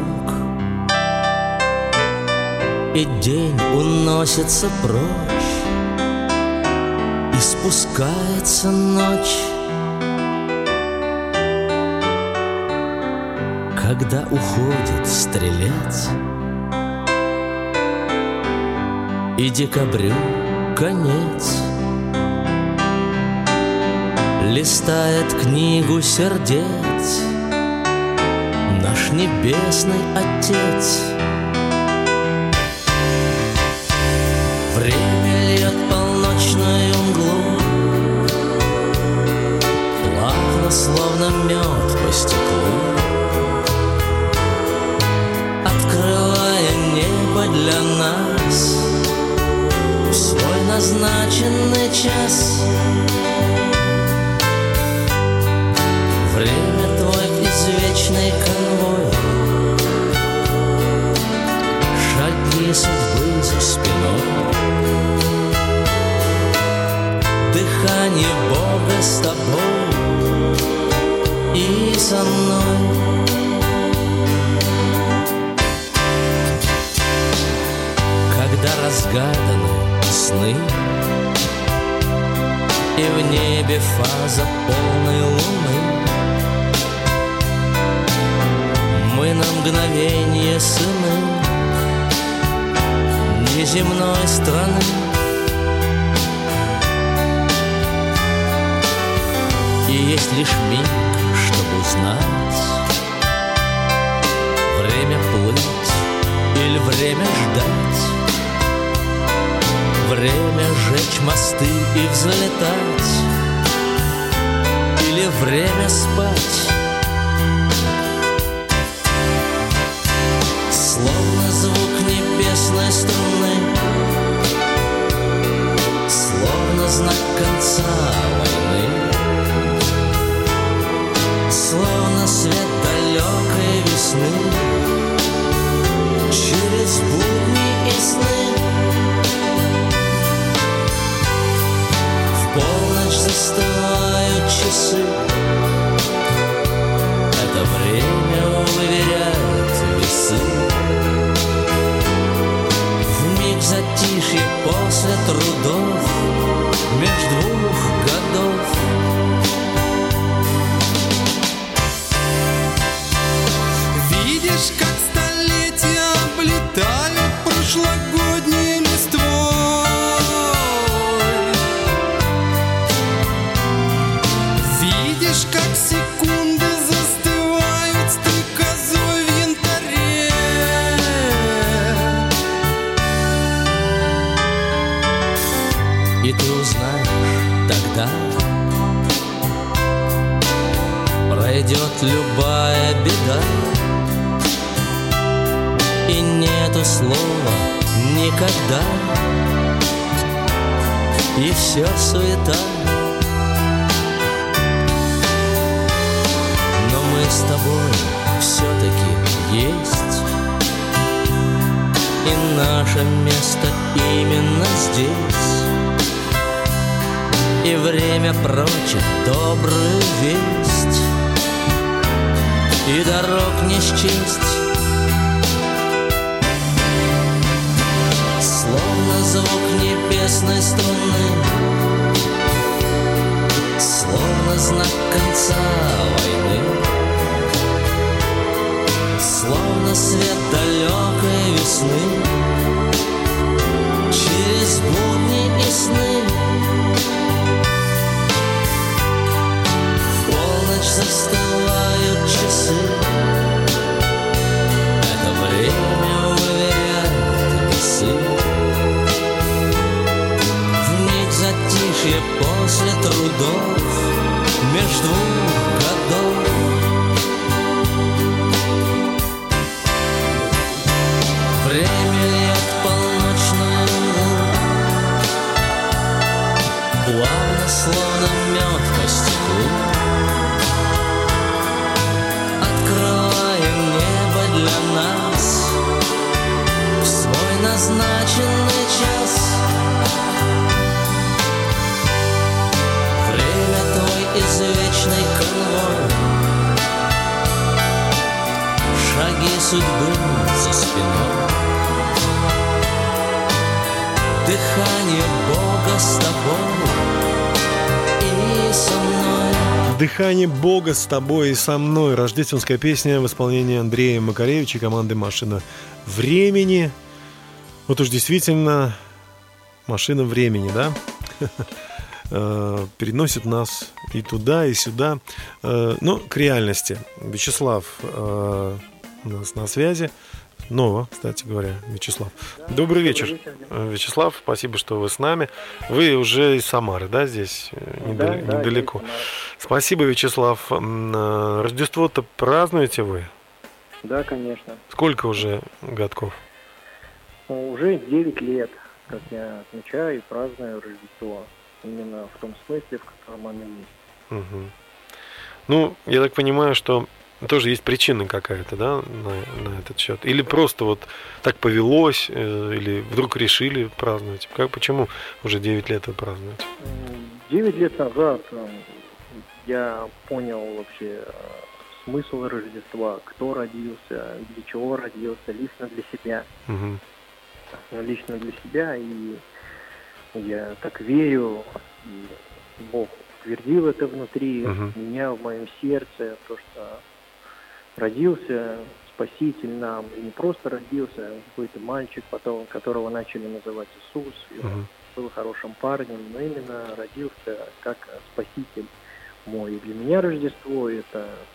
И 2.96 3.06
день 3.22 3.60
уносится 3.74 4.70
прочь 4.84 5.50
и 7.34 7.40
спускается 7.40 8.70
ночь. 8.70 9.38
Когда 13.82 14.28
уходит 14.30 15.08
стрелец 15.08 16.10
И 19.40 19.50
декабрю 19.50 20.14
конец. 20.76 21.58
Листает 24.52 25.34
книгу 25.42 26.02
сердец 26.02 27.39
Наш 28.82 29.12
небесный 29.12 30.00
Отец. 30.16 31.02
Время 34.76 35.19
время 107.00 107.26
ждать. 107.26 108.02
Время 110.10 110.68
сжечь 110.74 111.22
мосты 111.22 111.66
и 111.96 112.08
взлетать. 112.10 113.10
Или 115.08 115.28
время 115.42 115.88
спать. 115.88 116.60
Словно 120.72 121.52
звук 121.52 122.02
небесной 122.06 122.92
струны. 122.92 123.54
Словно 126.10 126.90
знак 126.90 127.16
конца 127.38 128.14
войны. 128.40 129.14
Словно 131.50 132.28
свет 132.28 132.68
далекой 132.84 133.84
весны 133.86 134.69
сны 138.00 138.40
В 142.34 142.54
полночь 142.54 143.18
застывают 143.18 144.46
часы. 144.50 145.04
Это 147.44 147.62
время 147.76 148.44
уверяет 148.60 149.76
весы. 150.00 150.40
В 153.04 153.40
миг 153.40 153.62
затишье 153.62 154.46
после 154.64 155.16
трудов 155.28 156.00
Меж 157.02 157.22
двух 157.30 157.80
годов. 158.06 158.66
Видишь, 164.26 164.72
как 164.78 164.99
любая 192.02 192.94
беда. 193.04 193.42
И 196.08 196.22
нету 196.22 196.84
слова 196.84 197.54
никогда 198.16 198.82
И 201.38 201.52
все 201.52 201.86
суета. 201.98 202.58
Но 206.92 207.02
мы 207.02 207.24
с 207.30 207.42
тобой 207.42 207.92
все-таки 208.42 209.12
есть. 209.54 210.24
И 212.26 212.56
наше 212.58 213.04
место 213.24 213.68
именно 213.96 214.66
здесь. 214.78 215.50
И 217.66 217.76
время 217.76 218.34
прочит 218.34 219.04
добрую 219.26 220.02
весть 220.22 220.69
И 222.90 223.04
дорог 223.04 223.54
не 223.68 223.76
счесть. 223.76 224.50
Словно 228.42 229.24
звук 229.24 229.62
небесной 229.80 230.60
струны 230.60 231.28
Словно 233.78 234.58
знак 234.58 234.88
конца 235.14 235.56
войны. 236.18 236.62
Словно 239.20 239.94
свет 239.94 240.38
далекой 240.52 241.54
весны 241.54 242.24
Через 244.12 244.80
будни 244.80 245.46
и 245.60 245.72
сны 245.72 246.10
после 262.40 262.92
трудов 263.02 263.84
Меж 264.74 265.69
конвой 295.60 296.10
Шаги 299.14 299.60
судьбы 299.60 300.14
за 300.64 300.74
спиной 300.74 301.50
Дыхание 304.48 305.24
Бога 305.48 306.00
с 306.00 306.18
тобой 306.18 306.70
и 308.22 308.74
со 308.74 308.96
мной 308.96 309.98
Дыхание 310.00 310.48
Бога 310.48 310.94
с 310.94 311.06
тобой 311.06 311.50
и 311.50 311.56
со 311.56 311.78
мной. 311.78 312.16
Рождественская 312.16 312.78
песня 312.78 313.20
в 313.20 313.26
исполнении 313.26 313.78
Андрея 313.78 314.22
Макаревича 314.22 314.78
и 314.78 314.82
команды 314.82 315.14
«Машина 315.14 315.62
времени». 316.06 316.90
Вот 317.88 318.00
уж 318.00 318.08
действительно 318.08 318.96
машина 319.88 320.24
времени, 320.24 320.72
да? 320.74 320.94
Э, 322.32 322.86
Переносит 322.98 323.46
нас 323.46 323.92
и 324.14 324.22
туда, 324.22 324.66
и 324.66 324.74
сюда. 324.74 325.20
Э, 325.64 325.96
Ну, 326.02 326.20
к 326.20 326.38
реальности. 326.38 326.98
Вячеслав 327.22 327.86
э, 328.04 328.78
у 329.26 329.30
нас 329.30 329.56
на 329.56 329.68
связи. 329.68 330.10
Нова, 330.70 331.08
кстати 331.12 331.46
говоря, 331.46 331.74
Вячеслав. 331.88 332.30
Добрый 332.70 333.02
вечер. 333.02 333.40
Э, 333.72 333.90
Вячеслав, 333.92 334.36
спасибо, 334.38 334.78
что 334.78 335.00
вы 335.00 335.10
с 335.10 335.18
нами. 335.18 335.50
Вы 335.90 336.16
уже 336.16 336.58
из 336.58 336.66
Самары, 336.66 337.08
да, 337.08 337.26
здесь 337.26 337.70
э, 337.72 338.14
Да, 338.14 338.36
недал- 338.36 338.46
да, 338.46 338.58
недалеко. 338.60 339.00
Самары. 339.00 339.14
Спасибо, 339.58 340.04
Вячеслав. 340.04 340.72
Рождество-то 340.72 342.24
празднуете 342.38 343.02
вы? 343.04 343.24
Да, 344.04 344.24
конечно. 344.24 344.76
Сколько 344.90 345.26
уже 345.26 345.62
годков? 345.82 346.34
Ну, 347.50 347.72
Уже 347.72 347.98
9 347.98 348.40
лет, 348.42 348.70
как 349.08 349.22
я 349.32 349.62
отмечаю 349.62 350.18
и 350.18 350.22
праздную 350.22 350.80
Рождество. 350.82 351.46
Именно 351.84 352.28
в 352.36 352.42
том 352.42 352.56
смысле, 352.66 352.98
в 352.98 353.06
котором 353.06 353.48
оно 353.48 353.64
есть. 353.64 353.90
Мгм. 354.30 354.72
Ну, 355.68 355.96
я 356.06 356.22
так 356.22 356.34
понимаю, 356.34 356.76
что 356.76 357.08
тоже 357.48 357.70
есть 357.70 357.84
причина 357.84 358.26
какая-то, 358.26 358.76
да, 358.76 359.02
на, 359.08 359.70
на 359.70 359.80
этот 359.80 359.98
счет? 359.98 360.26
Или 360.26 360.42
просто 360.42 360.84
вот 360.84 361.00
так 361.42 361.56
повелось, 361.56 362.30
э, 362.30 362.74
или 362.76 363.02
вдруг 363.02 363.38
решили 363.38 363.90
праздновать? 363.98 364.50
Как, 364.56 364.72
почему 364.72 365.08
уже 365.44 365.60
9 365.60 365.90
лет 365.90 366.08
вы 366.08 366.14
празднуете? 366.14 366.66
Девять 367.50 367.76
лет 367.78 367.98
назад 367.98 368.42
э, 368.52 368.68
я 369.68 370.10
понял 370.28 370.60
вообще 370.76 371.24
э, 371.26 371.32
смысл 372.04 372.48
Рождества, 372.48 373.20
кто 373.24 373.54
родился, 373.54 374.38
для 374.50 374.64
чего 374.66 374.98
родился, 374.98 375.52
лично 375.52 375.88
для 375.88 376.04
себя. 376.12 376.44
Ну, 376.68 376.98
Лично 377.92 378.38
для 378.38 378.52
себя, 378.64 378.96
и 378.96 379.36
я 380.34 380.76
так 380.76 381.02
верю, 381.02 381.66
и 382.04 382.30
Бог 382.78 383.20
утвердил 383.30 383.88
это 383.88 384.08
внутри 384.08 384.66
Мгм. 384.66 384.94
меня, 384.96 385.32
в 385.34 385.42
моем 385.42 385.68
сердце, 385.82 386.38
то, 386.48 386.58
что 386.58 387.02
родился 387.96 388.86
Спаситель 389.10 389.76
нам, 389.76 390.08
и 390.14 390.22
не 390.22 390.32
просто 390.32 390.70
родился, 390.70 391.38
а 391.38 391.42
какой-то 391.42 391.80
мальчик, 391.80 392.26
потом, 392.30 392.68
которого 392.68 393.10
начали 393.10 393.48
называть 393.48 393.90
Иисус, 393.98 394.36
и 394.50 394.60
он 394.60 394.88
был 395.16 395.30
хорошим 395.30 395.76
парнем, 395.76 396.32
но 396.32 396.40
именно 396.40 396.96
родился 396.96 397.74
как 397.80 398.08
Спаситель 398.32 398.88
мой. 399.46 399.76
И 399.76 399.80
для 399.80 399.94
меня 399.94 400.22
Рождество– 400.22 400.90
это 400.90 401.48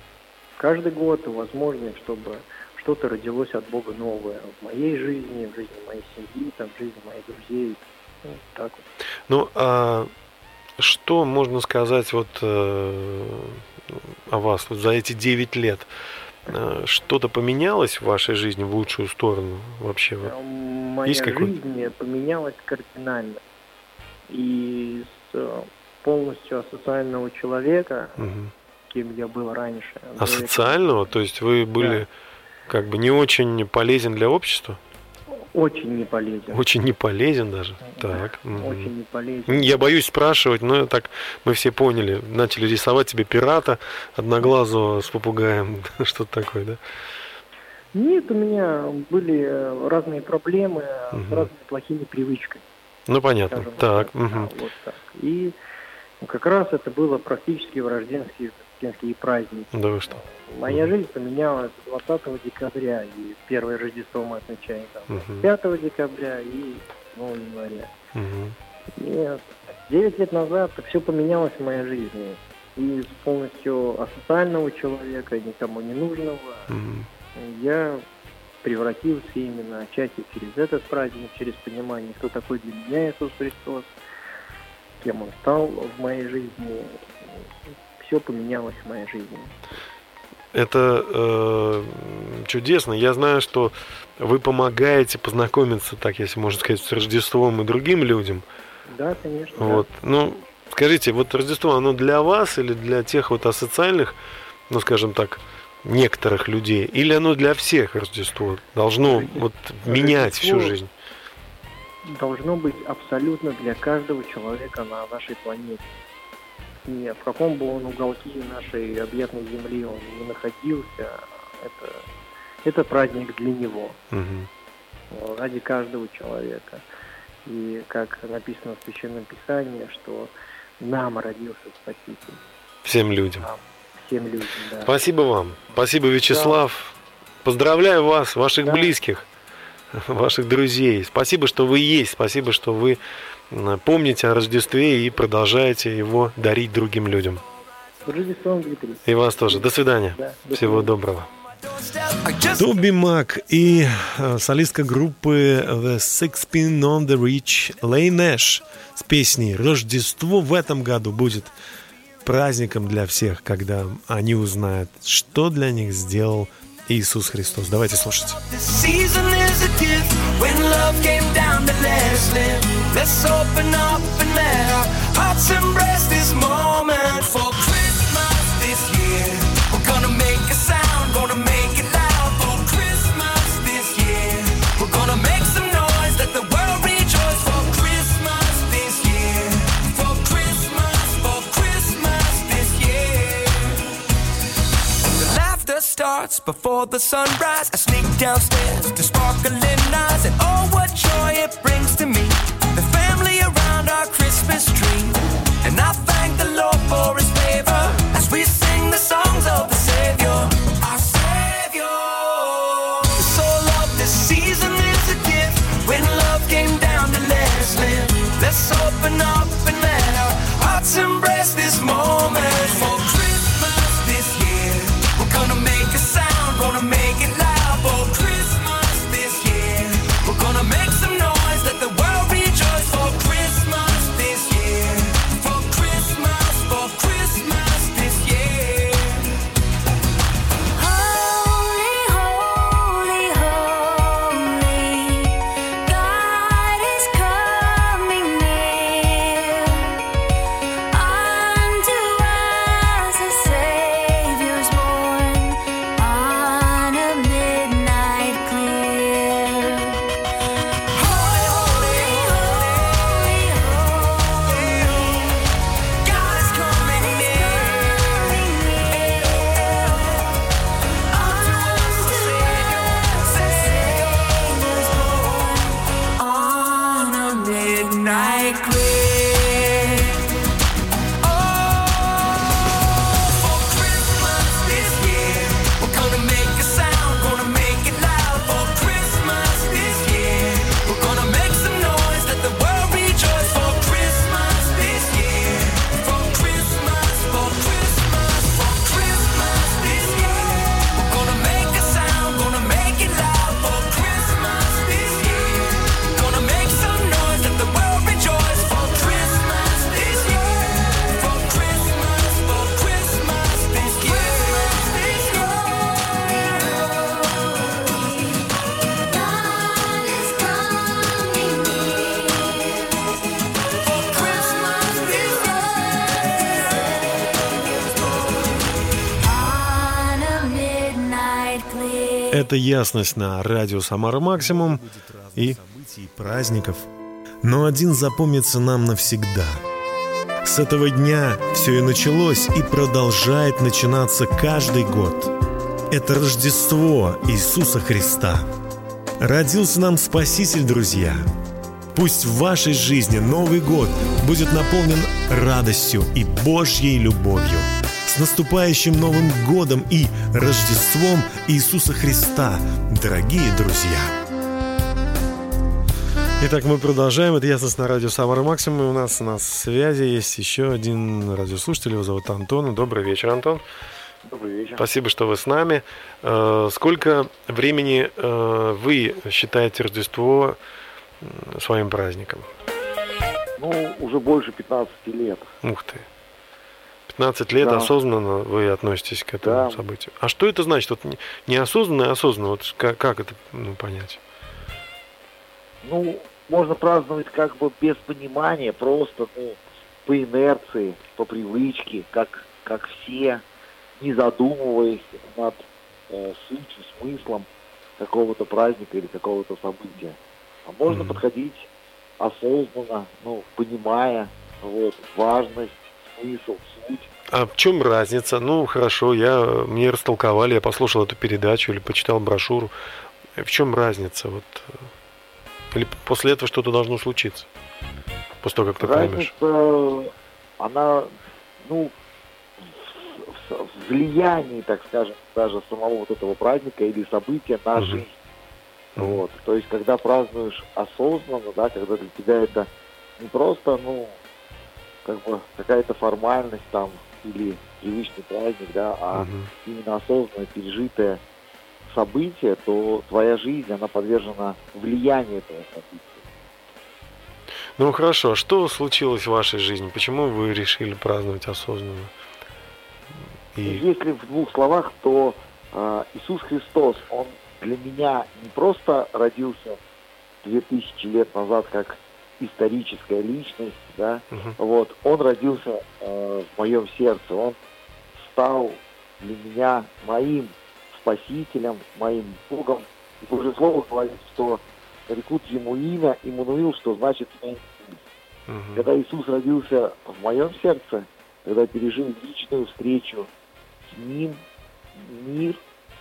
каждый 0.58 0.92
год 0.92 1.26
возможность, 1.26 1.98
чтобы 1.98 2.44
что-то 2.74 3.08
родилось 3.08 3.54
от 3.54 3.70
Бога 3.70 3.94
новое 3.94 4.42
в 4.42 4.62
моей 4.62 4.96
жизни, 4.96 5.46
в 5.46 5.54
жизни 5.54 5.80
моей 5.86 6.04
семьи, 6.14 6.50
там, 6.56 6.70
в 6.70 6.78
жизни 6.78 7.00
моих 7.02 7.24
друзей. 7.26 7.78
Ну, 8.24 8.30
так 8.54 8.72
вот. 8.72 9.06
Ну, 9.28 9.48
а 9.54 10.06
что 10.78 11.24
можно 11.24 11.60
сказать 11.60 12.12
вот 12.12 12.26
э, 12.42 13.40
о 14.30 14.38
вас 14.38 14.66
вот 14.70 14.78
за 14.78 14.90
эти 14.90 15.12
9 15.12 15.56
лет? 15.56 15.86
Э, 16.46 16.82
Что-то 16.86 17.28
поменялось 17.28 18.00
в 18.00 18.06
вашей 18.06 18.34
жизни 18.34 18.64
в 18.64 18.74
лучшую 18.74 19.08
сторону 19.08 19.58
вообще? 19.80 20.16
Вот? 20.16 20.32
Моя 20.42 21.08
Есть 21.08 21.24
жизнь 21.24 21.90
поменялась 21.98 22.54
кардинально. 22.64 23.36
И 24.30 25.04
с 25.32 25.34
э, 25.34 25.62
полностью 26.02 26.60
асоциального 26.60 27.30
человека, 27.30 28.08
Мгм. 28.16 28.50
кем 28.88 29.16
я 29.16 29.28
был 29.28 29.52
раньше. 29.52 29.92
А 29.94 30.00
до 30.00 30.12
этого, 30.14 30.26
социального? 30.26 31.06
То 31.06 31.20
есть 31.20 31.40
вы 31.40 31.66
были 31.66 32.08
как 32.68 32.86
бы 32.88 32.98
не 32.98 33.10
очень 33.10 33.66
полезен 33.66 34.14
для 34.14 34.28
общества? 34.30 34.78
Очень 35.54 35.96
не 35.98 36.04
полезен. 36.04 36.58
Очень 36.58 36.82
не 36.82 36.92
полезен 36.92 37.50
даже? 37.52 37.76
Так. 38.00 38.40
Очень 38.44 38.98
не 38.98 39.02
полезен. 39.04 39.60
Я 39.60 39.78
боюсь 39.78 40.06
спрашивать, 40.06 40.62
но 40.62 40.86
так 40.86 41.10
мы 41.44 41.54
все 41.54 41.70
поняли. 41.70 42.20
Начали 42.28 42.66
рисовать 42.66 43.08
себе 43.10 43.22
пирата 43.24 43.78
одноглазого 44.16 45.00
с 45.00 45.08
попугаем. 45.08 45.82
Что-то 46.02 46.42
такое, 46.42 46.64
да? 46.64 46.76
Нет, 47.94 48.28
у 48.30 48.34
меня 48.34 48.82
были 49.10 49.44
э, 49.46 49.88
разные 49.88 50.20
проблемы 50.20 50.82
э, 50.82 51.14
Мгм. 51.16 51.28
с 51.28 51.30
разными 51.30 51.58
плохими 51.68 52.04
привычками. 52.04 52.62
Ну, 53.06 53.20
понятно. 53.20 53.58
Так. 53.58 53.74
так. 53.76 54.08
Да, 54.12 54.48
вот 54.58 54.72
так. 54.84 54.94
И 55.22 55.52
как 56.26 56.46
раз 56.46 56.68
это 56.72 56.90
было 56.90 57.18
практически 57.18 57.78
в 57.78 57.86
рождественские, 57.86 58.50
рождественские 58.84 59.14
праздники. 59.14 59.66
Да 59.72 59.88
вы 59.88 60.00
что? 60.00 60.16
Моя 60.58 60.86
жизнь 60.86 61.06
поменялась 61.08 61.70
20 61.86 62.42
декабря, 62.44 63.04
и 63.04 63.34
первое 63.48 63.78
Рождество 63.78 64.24
мы 64.24 64.36
отмечаем 64.36 64.84
там, 64.92 65.02
Мгм. 65.08 65.40
5 65.40 65.76
декабря 65.78 66.40
и 66.40 66.74
7 67.16 67.34
января. 67.34 67.88
Нет, 68.98 69.40
9 69.90 70.18
лет 70.18 70.32
назад 70.32 70.70
все 70.88 71.00
поменялось 71.00 71.52
в 71.58 71.64
моей 71.64 71.82
жизни. 71.84 72.36
И 72.76 73.02
с 73.02 73.24
полностью 73.24 74.00
асоциального 74.02 74.70
человека, 74.72 75.38
никому 75.38 75.80
не 75.80 75.94
нужного, 75.94 76.38
Мгм. 76.68 77.04
я 77.62 77.98
превратился 78.62 79.22
именно 79.34 79.80
отчасти 79.82 80.24
через 80.34 80.56
этот 80.56 80.82
праздник, 80.84 81.30
через 81.38 81.54
понимание, 81.64 82.12
кто 82.18 82.28
такой 82.28 82.58
для 82.58 82.72
меня 82.72 83.10
Иисус 83.10 83.30
Христос, 83.38 83.84
кем 85.04 85.22
Он 85.22 85.28
стал 85.42 85.66
в 85.68 86.00
моей 86.00 86.26
жизни. 86.26 86.82
Все 88.06 88.20
поменялось 88.20 88.74
в 88.84 88.88
моей 88.88 89.06
жизни. 89.06 89.38
Это 90.52 91.04
э, 91.08 91.84
чудесно. 92.46 92.92
Я 92.92 93.12
знаю, 93.12 93.40
что 93.40 93.72
вы 94.18 94.38
помогаете 94.38 95.18
познакомиться, 95.18 95.96
так 95.96 96.18
если 96.20 96.38
можно 96.38 96.60
сказать, 96.60 96.80
с 96.80 96.92
Рождеством 96.92 97.60
и 97.60 97.64
другим 97.64 98.04
людям. 98.04 98.42
Да, 98.96 99.16
конечно. 99.20 99.56
да. 99.58 99.64
Вот. 99.64 99.88
Ну, 100.02 100.36
скажите, 100.70 101.10
вот 101.12 101.34
Рождество, 101.34 101.74
оно 101.74 101.92
для 101.92 102.22
вас 102.22 102.58
или 102.58 102.72
для 102.72 103.02
тех 103.02 103.30
вот 103.32 103.46
асоциальных, 103.46 104.14
ну, 104.70 104.78
скажем 104.78 105.12
так, 105.12 105.40
некоторых 105.82 106.46
людей, 106.46 106.84
или 106.84 107.12
оно 107.14 107.34
для 107.34 107.52
всех 107.54 107.96
Рождество 107.96 108.56
должно 108.76 109.22
вот 109.34 109.52
менять 109.86 110.34
всю 110.34 110.56
Рождество- 110.56 110.68
жизнь? 110.68 110.88
должно 112.20 112.54
быть 112.56 112.74
абсолютно 112.86 113.52
для 113.52 113.74
каждого 113.74 114.22
человека 114.24 114.84
на 114.84 115.06
нашей 115.06 115.34
планете. 115.36 115.82
И 116.86 117.12
в 117.18 117.24
каком 117.24 117.54
бы 117.56 117.76
он 117.76 117.86
уголке 117.86 118.30
нашей 118.52 119.02
объятной 119.02 119.42
земли 119.44 119.84
он 119.84 119.98
не 120.18 120.26
находился, 120.26 120.84
это, 121.64 121.92
это 122.64 122.84
праздник 122.84 123.34
для 123.36 123.52
него, 123.52 123.90
э, 124.10 124.24
ради 125.38 125.60
каждого 125.60 126.06
человека. 126.08 126.80
И 127.46 127.82
как 127.88 128.18
написано 128.22 128.76
в 128.80 128.84
Священном 128.84 129.24
Писании, 129.24 129.88
что 129.92 130.28
нам 130.80 131.18
родился 131.18 131.58
Спаситель, 131.82 132.34
Всем 132.82 133.12
людям. 133.12 133.44
всем 134.06 134.26
людям. 134.26 134.46
Да. 134.70 134.82
Спасибо 134.82 135.22
вам. 135.22 135.54
Спасибо, 135.72 136.08
Вячеслав. 136.08 136.92
Поздравляю 137.44 138.04
вас, 138.04 138.36
ваших 138.36 138.66
близких, 138.72 139.24
ваших 140.06 140.48
друзей. 140.48 141.04
Спасибо, 141.04 141.46
что 141.46 141.66
вы 141.66 141.78
есть. 141.78 142.12
Спасибо, 142.12 142.52
что 142.52 142.72
вы 142.74 142.98
помните 143.84 144.28
о 144.28 144.34
Рождестве 144.34 145.06
и 145.06 145.10
продолжаете 145.10 145.96
его 145.96 146.32
дарить 146.36 146.72
другим 146.72 147.06
людям. 147.06 147.38
С 148.04 148.08
Рождеством, 148.08 148.62
Дмитрий. 148.62 148.94
И 149.06 149.14
вас 149.14 149.34
тоже. 149.34 149.60
До 149.60 149.70
свидания. 149.70 150.14
Да, 150.18 150.34
до 150.44 150.56
Всего 150.56 150.80
свидания. 150.80 150.86
доброго. 150.86 151.26
Тоби 152.58 152.90
Мак 152.90 153.38
и 153.48 153.86
э, 154.18 154.38
солистка 154.38 154.84
группы 154.84 155.64
The 155.66 155.96
Six 155.96 156.46
Pin 156.52 156.80
on 156.80 157.06
the 157.06 157.16
Reach 157.16 157.74
Лей 157.82 158.10
Нэш 158.10 158.62
с 158.94 159.02
песней 159.02 159.56
«Рождество 159.56 160.40
в 160.40 160.52
этом 160.52 160.82
году 160.82 161.10
будет 161.10 161.46
праздником 162.24 162.88
для 162.88 163.06
всех, 163.06 163.42
когда 163.42 163.86
они 164.06 164.34
узнают, 164.34 164.90
что 165.04 165.50
для 165.50 165.70
них 165.70 165.92
сделал 165.92 166.48
Иисус 166.88 167.30
Христос». 167.30 167.68
Давайте 167.68 167.96
слушать. 167.96 168.34
Let's 172.94 173.24
open 173.24 173.74
up 173.74 174.00
and 174.22 174.30
let 174.36 174.70
our 174.70 174.86
hearts 175.18 175.50
embrace 175.50 176.06
this 176.06 176.32
moment 176.32 177.24
for 177.26 177.50
Christmas 177.66 178.44
this 178.62 178.80
year. 178.94 179.26
We're 179.72 179.84
gonna 179.84 180.14
make 180.14 180.38
a 180.48 180.54
sound, 180.54 181.12
gonna 181.12 181.34
make 181.34 181.74
it 181.74 181.90
loud 181.90 182.30
for 182.38 182.54
Christmas 182.70 183.46
this 183.66 183.98
year. 183.98 184.38
We're 184.78 184.94
gonna 184.94 185.18
make 185.26 185.42
some 185.42 185.66
noise, 185.74 186.14
let 186.22 186.30
the 186.38 186.46
world 186.54 186.78
rejoice 186.86 187.40
for 187.42 187.62
Christmas 187.82 188.54
this 188.70 188.94
year. 189.10 189.42
For 189.98 190.14
Christmas, 190.30 191.06
for 191.18 191.38
Christmas 191.50 192.30
this 192.52 192.70
year. 192.78 193.42
The 195.18 195.34
laughter 195.42 195.80
starts 195.80 196.38
before 196.38 196.86
the 196.86 197.00
sunrise. 197.00 197.70
I 197.74 197.76
sneak 197.76 198.06
downstairs 198.18 198.92
to 198.92 199.02
sparkling 199.02 199.58
eyes, 199.92 200.24
and 200.26 200.34
oh, 200.40 200.68
what 200.70 200.94
joy 200.94 201.30
it 201.42 201.58
brings 201.64 201.96
to 201.96 202.06
me. 202.06 202.53
Our 204.04 204.10
Christmas 204.10 204.66
tree, 204.66 205.02
and 205.64 205.80
I 205.80 205.92
thank 206.04 206.36
the 206.36 206.50
Lord 206.50 206.76
for 206.90 207.16
His 207.16 207.30
favor 207.40 207.84
as 208.14 208.30
we 208.30 208.42
Это 332.54 332.60
ясность 332.60 333.16
на 333.16 333.42
радио 333.42 333.80
«Самара 333.80 334.20
Максимум» 334.20 334.80
и 335.34 335.56
праздников. 336.16 336.76
Но 337.42 337.64
один 337.64 337.94
запомнится 337.94 338.60
нам 338.60 338.84
навсегда. 338.84 339.44
С 340.46 340.60
этого 340.60 340.88
дня 340.88 341.36
все 341.56 341.80
и 341.80 341.82
началось 341.82 342.46
и 342.56 342.62
продолжает 342.62 343.60
начинаться 343.60 344.26
каждый 344.26 344.84
год. 344.84 345.28
Это 345.90 346.14
Рождество 346.14 347.18
Иисуса 347.26 347.80
Христа. 347.80 348.38
Родился 349.18 349.80
нам 349.80 349.96
Спаситель, 349.96 350.62
друзья. 350.62 351.12
Пусть 351.96 352.24
в 352.24 352.38
вашей 352.38 352.72
жизни 352.72 353.18
Новый 353.18 353.58
год 353.58 353.88
будет 354.28 354.52
наполнен 354.52 355.00
радостью 355.28 356.04
и 356.14 356.22
Божьей 356.22 356.98
любовью. 356.98 357.58
С 358.06 358.18
наступающим 358.18 358.92
Новым 358.92 359.30
годом 359.48 359.84
и 359.90 360.06
Рождеством 360.32 361.18
Иисуса 361.48 361.92
Христа, 361.92 362.58
дорогие 363.02 363.50
друзья! 363.56 363.98
Итак, 366.44 366.64
мы 366.64 366.78
продолжаем. 366.78 367.34
Это 367.34 367.46
ясность 367.46 367.78
на 367.78 367.88
радио 367.88 368.08
Самара 368.10 368.42
Максимум. 368.42 368.82
И 368.82 368.84
у 368.84 368.92
нас 368.92 369.20
на 369.20 369.38
связи 369.38 370.04
есть 370.04 370.36
еще 370.38 370.72
один 370.72 371.34
радиослушатель. 371.34 371.92
Его 371.92 372.02
зовут 372.02 372.28
Антон. 372.28 372.74
Добрый 372.74 373.02
вечер, 373.02 373.30
Антон. 373.30 373.60
Добрый 374.30 374.52
вечер. 374.52 374.76
Спасибо, 374.76 375.08
что 375.08 375.26
вы 375.26 375.36
с 375.36 375.46
нами. 375.46 375.82
Э, 376.22 376.68
сколько 376.70 377.26
времени 377.48 378.10
э, 378.14 378.76
вы 378.78 379.14
считаете 379.30 379.84
Рождество 379.84 380.56
своим 381.58 381.88
праздником? 381.88 382.40
Ну, 383.58 383.94
уже 384.00 384.20
больше 384.20 384.52
15 384.52 384.92
лет. 385.06 385.38
Ух 385.62 385.82
ты. 385.84 385.98
15 387.08 387.52
лет 387.52 387.68
Да. 387.68 387.76
осознанно 387.76 388.38
вы 388.38 388.68
относитесь 388.70 389.22
к 389.24 389.34
этому 389.34 389.56
Да. 389.56 389.70
событию. 389.70 390.12
А 390.20 390.28
что 390.28 390.46
это 390.46 390.62
значит? 390.62 390.90
Вот 390.90 391.04
не- 391.04 391.18
неосознанно 391.46 392.04
и 392.04 392.08
осознанно. 392.08 392.50
Вот 392.50 392.74
как, 392.76 392.98
как 392.98 393.20
это 393.20 393.34
ну, 393.52 393.74
понять? 393.74 394.18
Ну, 395.84 396.18
можно 396.48 396.74
праздновать 396.74 397.26
как 397.26 397.56
бы 397.56 397.70
без 397.80 397.96
понимания, 397.96 398.72
просто, 398.72 399.26
ну, 399.36 399.54
по 400.06 400.16
инерции, 400.16 400.94
по 401.16 401.24
привычке, 401.24 402.04
как, 402.10 402.44
как 402.64 402.88
все, 402.88 403.40
не 404.00 404.12
задумываясь 404.14 405.00
над 405.36 405.54
э, 406.10 406.34
сутью, 406.48 406.84
смыслом 406.98 407.44
какого-то 407.98 408.44
праздника 408.44 408.98
или 408.98 409.06
какого-то 409.06 409.56
события. 409.62 410.14
А 410.66 410.72
можно 410.78 411.04
подходить 411.04 411.54
осознанно, 412.18 413.06
ну, 413.24 413.44
понимая 413.56 414.28
вот, 414.62 414.94
важность, 415.16 415.70
смысл, 416.20 416.58
суть. 416.88 417.00
А 417.30 417.46
в 417.46 417.56
чем 417.56 417.82
разница? 417.82 418.40
Ну, 418.40 418.66
хорошо, 418.66 419.14
я, 419.14 419.40
мне 419.66 419.90
растолковали, 419.90 420.54
я 420.54 420.60
послушал 420.60 421.04
эту 421.04 421.16
передачу 421.16 421.72
или 421.72 421.78
почитал 421.78 422.20
брошюру. 422.20 422.70
В 423.36 423.50
чем 423.50 423.74
разница? 423.74 424.28
Вот, 424.28 424.44
э, 424.68 425.76
или 425.78 425.86
после 426.04 426.32
этого 426.32 426.46
что-то 426.46 426.70
должно 426.70 426.98
случиться? 426.98 427.46
После 428.42 428.56
того, 428.56 428.72
как 428.72 428.80
ты 428.80 428.86
поймешь. 428.86 429.34
Разница, 429.40 430.12
она, 430.58 431.04
ну, 431.68 431.90
в, 433.48 433.54
в- 433.54 433.68
влиянии, 433.88 434.60
так 434.60 434.82
скажем, 434.88 435.14
даже 435.34 435.60
самого 435.68 435.96
вот 435.96 436.10
этого 436.10 436.34
праздника 436.34 436.84
или 436.84 437.06
события 437.10 437.58
на 437.64 437.76
Мгм. 437.76 437.86
жизнь. 437.86 438.08
Вот. 438.96 439.30
То 439.44 439.54
есть, 439.56 439.66
когда 439.68 439.96
празднуешь 439.96 440.62
осознанно, 440.76 441.52
да, 441.56 441.68
когда 441.68 441.96
для 441.96 442.08
тебя 442.16 442.42
это 442.42 442.66
не 443.18 443.26
просто, 443.26 443.76
ну, 443.82 444.08
как 445.04 445.22
бы 445.24 445.40
какая-то 445.56 445.94
формальность 445.94 446.64
там 446.70 446.90
или 447.24 447.56
привычный 447.80 448.24
праздник, 448.24 448.68
да, 448.72 448.96
а 449.00 449.26
именно 449.66 449.96
осознанное 449.96 450.46
пережитое 450.46 451.18
событие, 451.94 452.56
то 452.56 453.02
твоя 453.08 453.36
жизнь, 453.36 453.72
она 453.72 453.86
подвержена 453.88 454.54
влиянию 454.74 455.38
этого 455.38 455.62
события. 455.74 456.14
Ну 457.78 457.92
хорошо, 457.92 458.32
а 458.32 458.36
что 458.36 458.68
случилось 458.68 459.26
в 459.26 459.30
вашей 459.30 459.58
жизни? 459.58 459.90
Почему 459.92 460.28
вы 460.28 460.54
решили 460.54 460.94
праздновать 460.94 461.46
осознанно? 461.46 462.06
И 463.56 463.62
Если 463.62 464.12
в 464.12 464.26
двух 464.26 464.50
словах, 464.52 464.92
то 465.02 465.34
э, 465.72 466.04
Иисус 466.14 466.40
Христос, 466.42 466.96
Он 467.10 467.26
для 467.60 467.76
меня 467.76 468.26
не 468.42 468.48
просто 468.48 469.08
родился 469.12 469.76
2000 470.44 471.06
лет 471.06 471.34
назад 471.34 471.66
как 471.70 471.96
историческая 472.40 473.22
личность, 473.22 473.74
да, 473.96 474.20
вот, 474.58 474.94
Он 475.04 475.20
родился 475.20 475.82
э, 476.00 476.42
в 476.54 476.58
моем 476.58 476.88
сердце, 476.98 477.34
Он 477.34 477.54
стал 478.32 478.70
для 479.20 479.36
меня 479.44 479.84
моим 480.06 480.48
спасителем, 481.00 481.78
моим 481.98 482.24
Богом. 482.50 482.82
И 483.22 483.26
Божье 483.26 483.52
Слово 483.56 483.84
говорит, 483.88 484.18
что 484.32 484.58
рекут 485.08 485.42
Ему 485.46 485.76
имя 485.76 486.16
Иммануил, 486.22 486.74
что 486.74 486.94
значит 486.94 487.28
«Имя 487.42 487.52
Иисус». 487.52 487.98
Когда 488.74 488.98
Иисус 488.98 489.26
родился 489.28 489.92
в 490.04 490.22
моем 490.22 490.50
сердце, 490.62 491.04
когда 491.44 491.66
пережил 491.66 492.12
личную 492.22 492.66
встречу 492.66 493.26
с 493.90 493.98
Ним, 493.98 494.34
мир 495.26 495.54